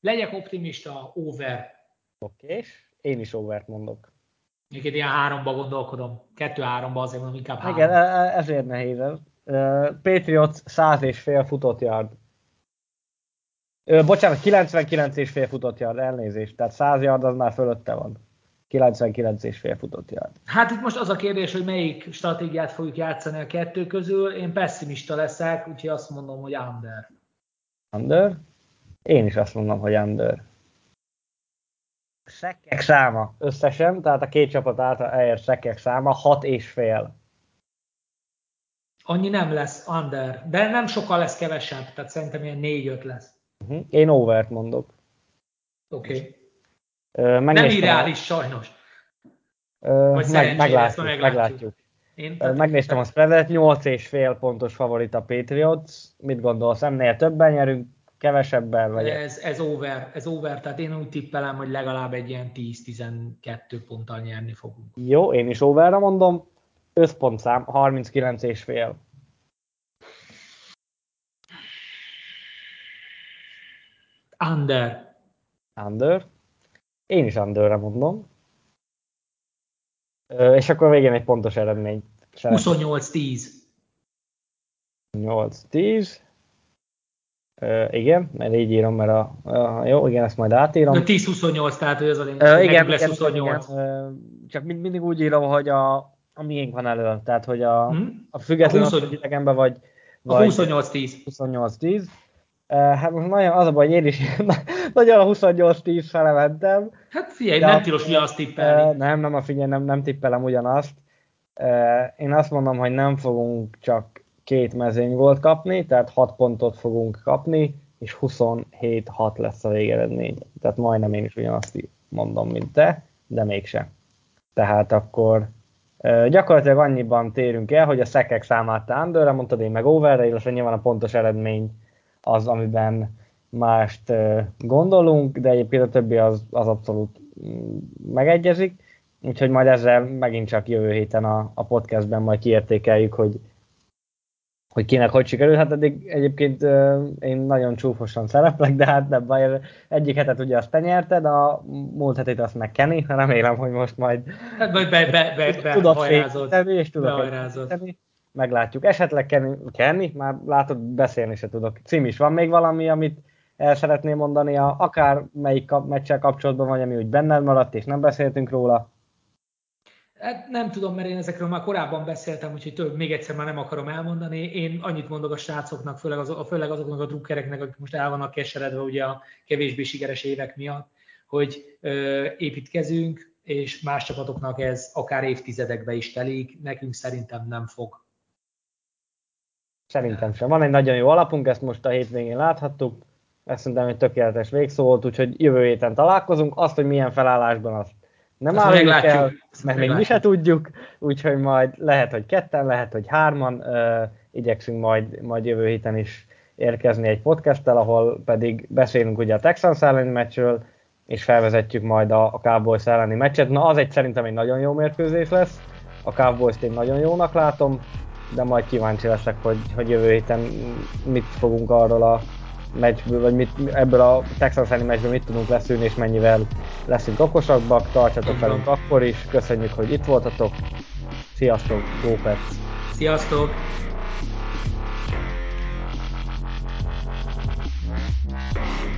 [0.00, 1.70] Legyek optimista, over.
[2.18, 2.68] Oké, és
[3.00, 4.12] én is overt mondok.
[4.68, 6.22] Még ilyen háromba gondolkodom.
[6.34, 7.76] Kettő-háromba azért mondom, inkább három.
[7.76, 9.18] Igen, e- e- ezért nehéz ez.
[10.02, 12.12] Patriots 100 és fél futott yard.
[13.84, 16.56] Uh, bocsánat, 99 és fél futott yard, elnézést.
[16.56, 18.16] Tehát 100 yard az már fölötte van.
[18.72, 20.36] 99,5 futott yard.
[20.44, 24.32] Hát itt most az a kérdés, hogy melyik stratégiát fogjuk játszani a kettő közül.
[24.32, 27.10] Én pessimista leszek, úgyhogy azt mondom, hogy under.
[27.96, 28.36] Under?
[29.02, 30.42] Én is azt mondom, hogy under.
[32.24, 37.14] Szekkek száma összesen, tehát a két csapat által elért szekkek száma 6 és fél.
[39.04, 43.34] Annyi nem lesz under, de nem sokkal lesz kevesebb, tehát szerintem ilyen 4-5 lesz.
[43.64, 43.86] Uh-huh.
[43.88, 44.94] Én overt mondok.
[45.88, 46.16] Oké.
[46.16, 46.41] Okay.
[47.12, 48.72] Uh, nem irreális, sajnos.
[49.80, 51.20] Vagy meg, meglátjuk, meglátjuk.
[51.20, 51.74] meglátjuk.
[52.14, 55.92] Én, uh, megnéztem a spreadet, 8,5 pontos favorit a Patriots.
[56.18, 57.86] Mit gondolsz, ennél többen nyerünk,
[58.18, 58.92] kevesebben?
[58.92, 63.82] Vagy ez, ez, over, ez over, tehát én úgy tippelem, hogy legalább egy ilyen 10-12
[63.86, 64.86] ponttal nyerni fogunk.
[64.94, 66.46] Jó, én is overra mondom,
[66.92, 68.96] összpontszám 39 és fél.
[74.50, 75.16] Under.
[75.86, 76.26] Under.
[77.12, 78.26] Én is underre mondom.
[80.54, 82.02] És akkor végén egy pontos eredmény.
[82.36, 83.42] 28-10.
[85.18, 86.16] 8-10.
[87.60, 90.94] Uh, igen, mert így írom, mert a, a jó, igen, ezt majd átírom.
[90.96, 93.68] 10-28, tehát hogy az a lényeg, igen, lesz 28.
[93.68, 95.96] Igen, csak mind, mindig úgy írom, hogy a,
[96.32, 98.26] a miénk van elő, tehát hogy a, hmm?
[98.30, 99.00] a független, a 20...
[99.00, 99.76] hogy idegenben vagy,
[100.22, 101.12] vagy 28-10.
[101.24, 102.04] 28-10.
[102.78, 104.20] Hát most nagyon az a baj, hogy én is
[104.94, 106.90] nagyon a 28-10 fele mentem.
[107.10, 108.96] Hát figyelj, nem tilos azt tippelni.
[108.98, 110.94] Nem, nem, a figyelj, nem, nem tippelem ugyanazt.
[112.16, 117.20] Én azt mondom, hogy nem fogunk csak két mezőny volt kapni, tehát 6 pontot fogunk
[117.24, 120.38] kapni, és 27-6 lesz a végeredmény.
[120.60, 123.86] Tehát majdnem én is ugyanazt mondom, mint te, de mégsem.
[124.54, 125.48] Tehát akkor
[126.28, 130.50] gyakorlatilag annyiban térünk el, hogy a szekek számát te underre mondtad, én meg overre, illetve
[130.50, 131.70] nyilván a pontos eredmény
[132.22, 134.12] az, amiben mást
[134.58, 137.78] gondolunk, de egyébként a többi az, az abszolút mm,
[138.12, 138.80] megegyezik.
[139.20, 143.40] Úgyhogy majd ezzel megint csak jövő héten a, a podcastben majd kiértékeljük, hogy
[144.72, 145.56] hogy kinek hogy sikerült.
[145.56, 146.62] Hát eddig egyébként
[147.18, 151.62] én nagyon csúfosan szereplek, de hát nem baj, egyik hetet ugye azt te nyerted, a
[151.94, 154.22] múlt hetét azt meg Kenny, remélem, hogy most majd
[154.58, 155.96] hát majd be, be, be, be, tudod
[156.66, 157.98] és fékíteni.
[158.32, 158.84] Meglátjuk.
[158.84, 161.78] Esetleg Kenny, Kenny, már látod, beszélni se tudok.
[161.84, 163.18] Cím is van még valami, amit
[163.56, 167.84] el szeretném mondani, a, akár melyik kap, meccsel kapcsolatban vagy, ami úgy benned maradt, és
[167.84, 168.90] nem beszéltünk róla.
[170.18, 173.58] Hát nem tudom, mert én ezekről már korábban beszéltem, úgyhogy több, még egyszer már nem
[173.58, 174.38] akarom elmondani.
[174.38, 178.30] Én annyit mondok a srácoknak, főleg, az, főleg azoknak a drukkereknek, akik most el vannak
[178.30, 180.90] keseredve ugye a kevésbé sikeres évek miatt,
[181.26, 188.01] hogy ö, építkezünk, és más csapatoknak ez akár évtizedekbe is telik, nekünk szerintem nem fog.
[189.92, 190.48] Szerintem sem.
[190.48, 192.94] Van egy nagyon jó alapunk, ezt most a hétvégén láthattuk.
[193.44, 196.52] Ezt szerintem egy tökéletes végszó volt, úgyhogy jövő héten találkozunk.
[196.56, 197.90] Azt, hogy milyen felállásban, azt
[198.38, 199.32] nem állunk el,
[199.64, 204.80] mert még mi se tudjuk, úgyhogy majd lehet, hogy ketten, lehet, hogy hárman, uh, igyekszünk
[204.80, 210.10] majd, majd jövő héten is érkezni egy podcasttel, ahol pedig beszélünk ugye a Texans elleni
[210.10, 210.64] meccsről,
[211.06, 213.48] és felvezetjük majd a, a Cowboys elleni meccset.
[213.48, 215.60] Na, az egy szerintem egy nagyon jó mérkőzés lesz.
[216.04, 217.80] A Cowboys-t én nagyon jónak látom,
[218.34, 220.40] de majd kíváncsi leszek, hogy, hogy jövő héten
[221.04, 222.22] mit fogunk arról a
[222.78, 226.40] meccsből, vagy mit, ebből a Texas elleni meccsből mit tudunk leszűrni, és mennyivel
[226.86, 227.90] leszünk okosabbak.
[227.92, 229.16] Tartsatok velünk akkor is.
[229.30, 230.52] Köszönjük, hogy itt voltatok.
[231.34, 232.38] Sziasztok, Gópec!
[232.92, 233.50] Sziasztok!
[238.54, 238.91] Thank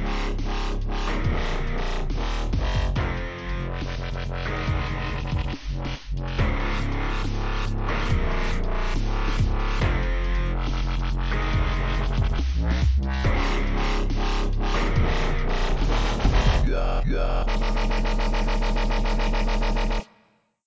[17.06, 17.93] Yeah.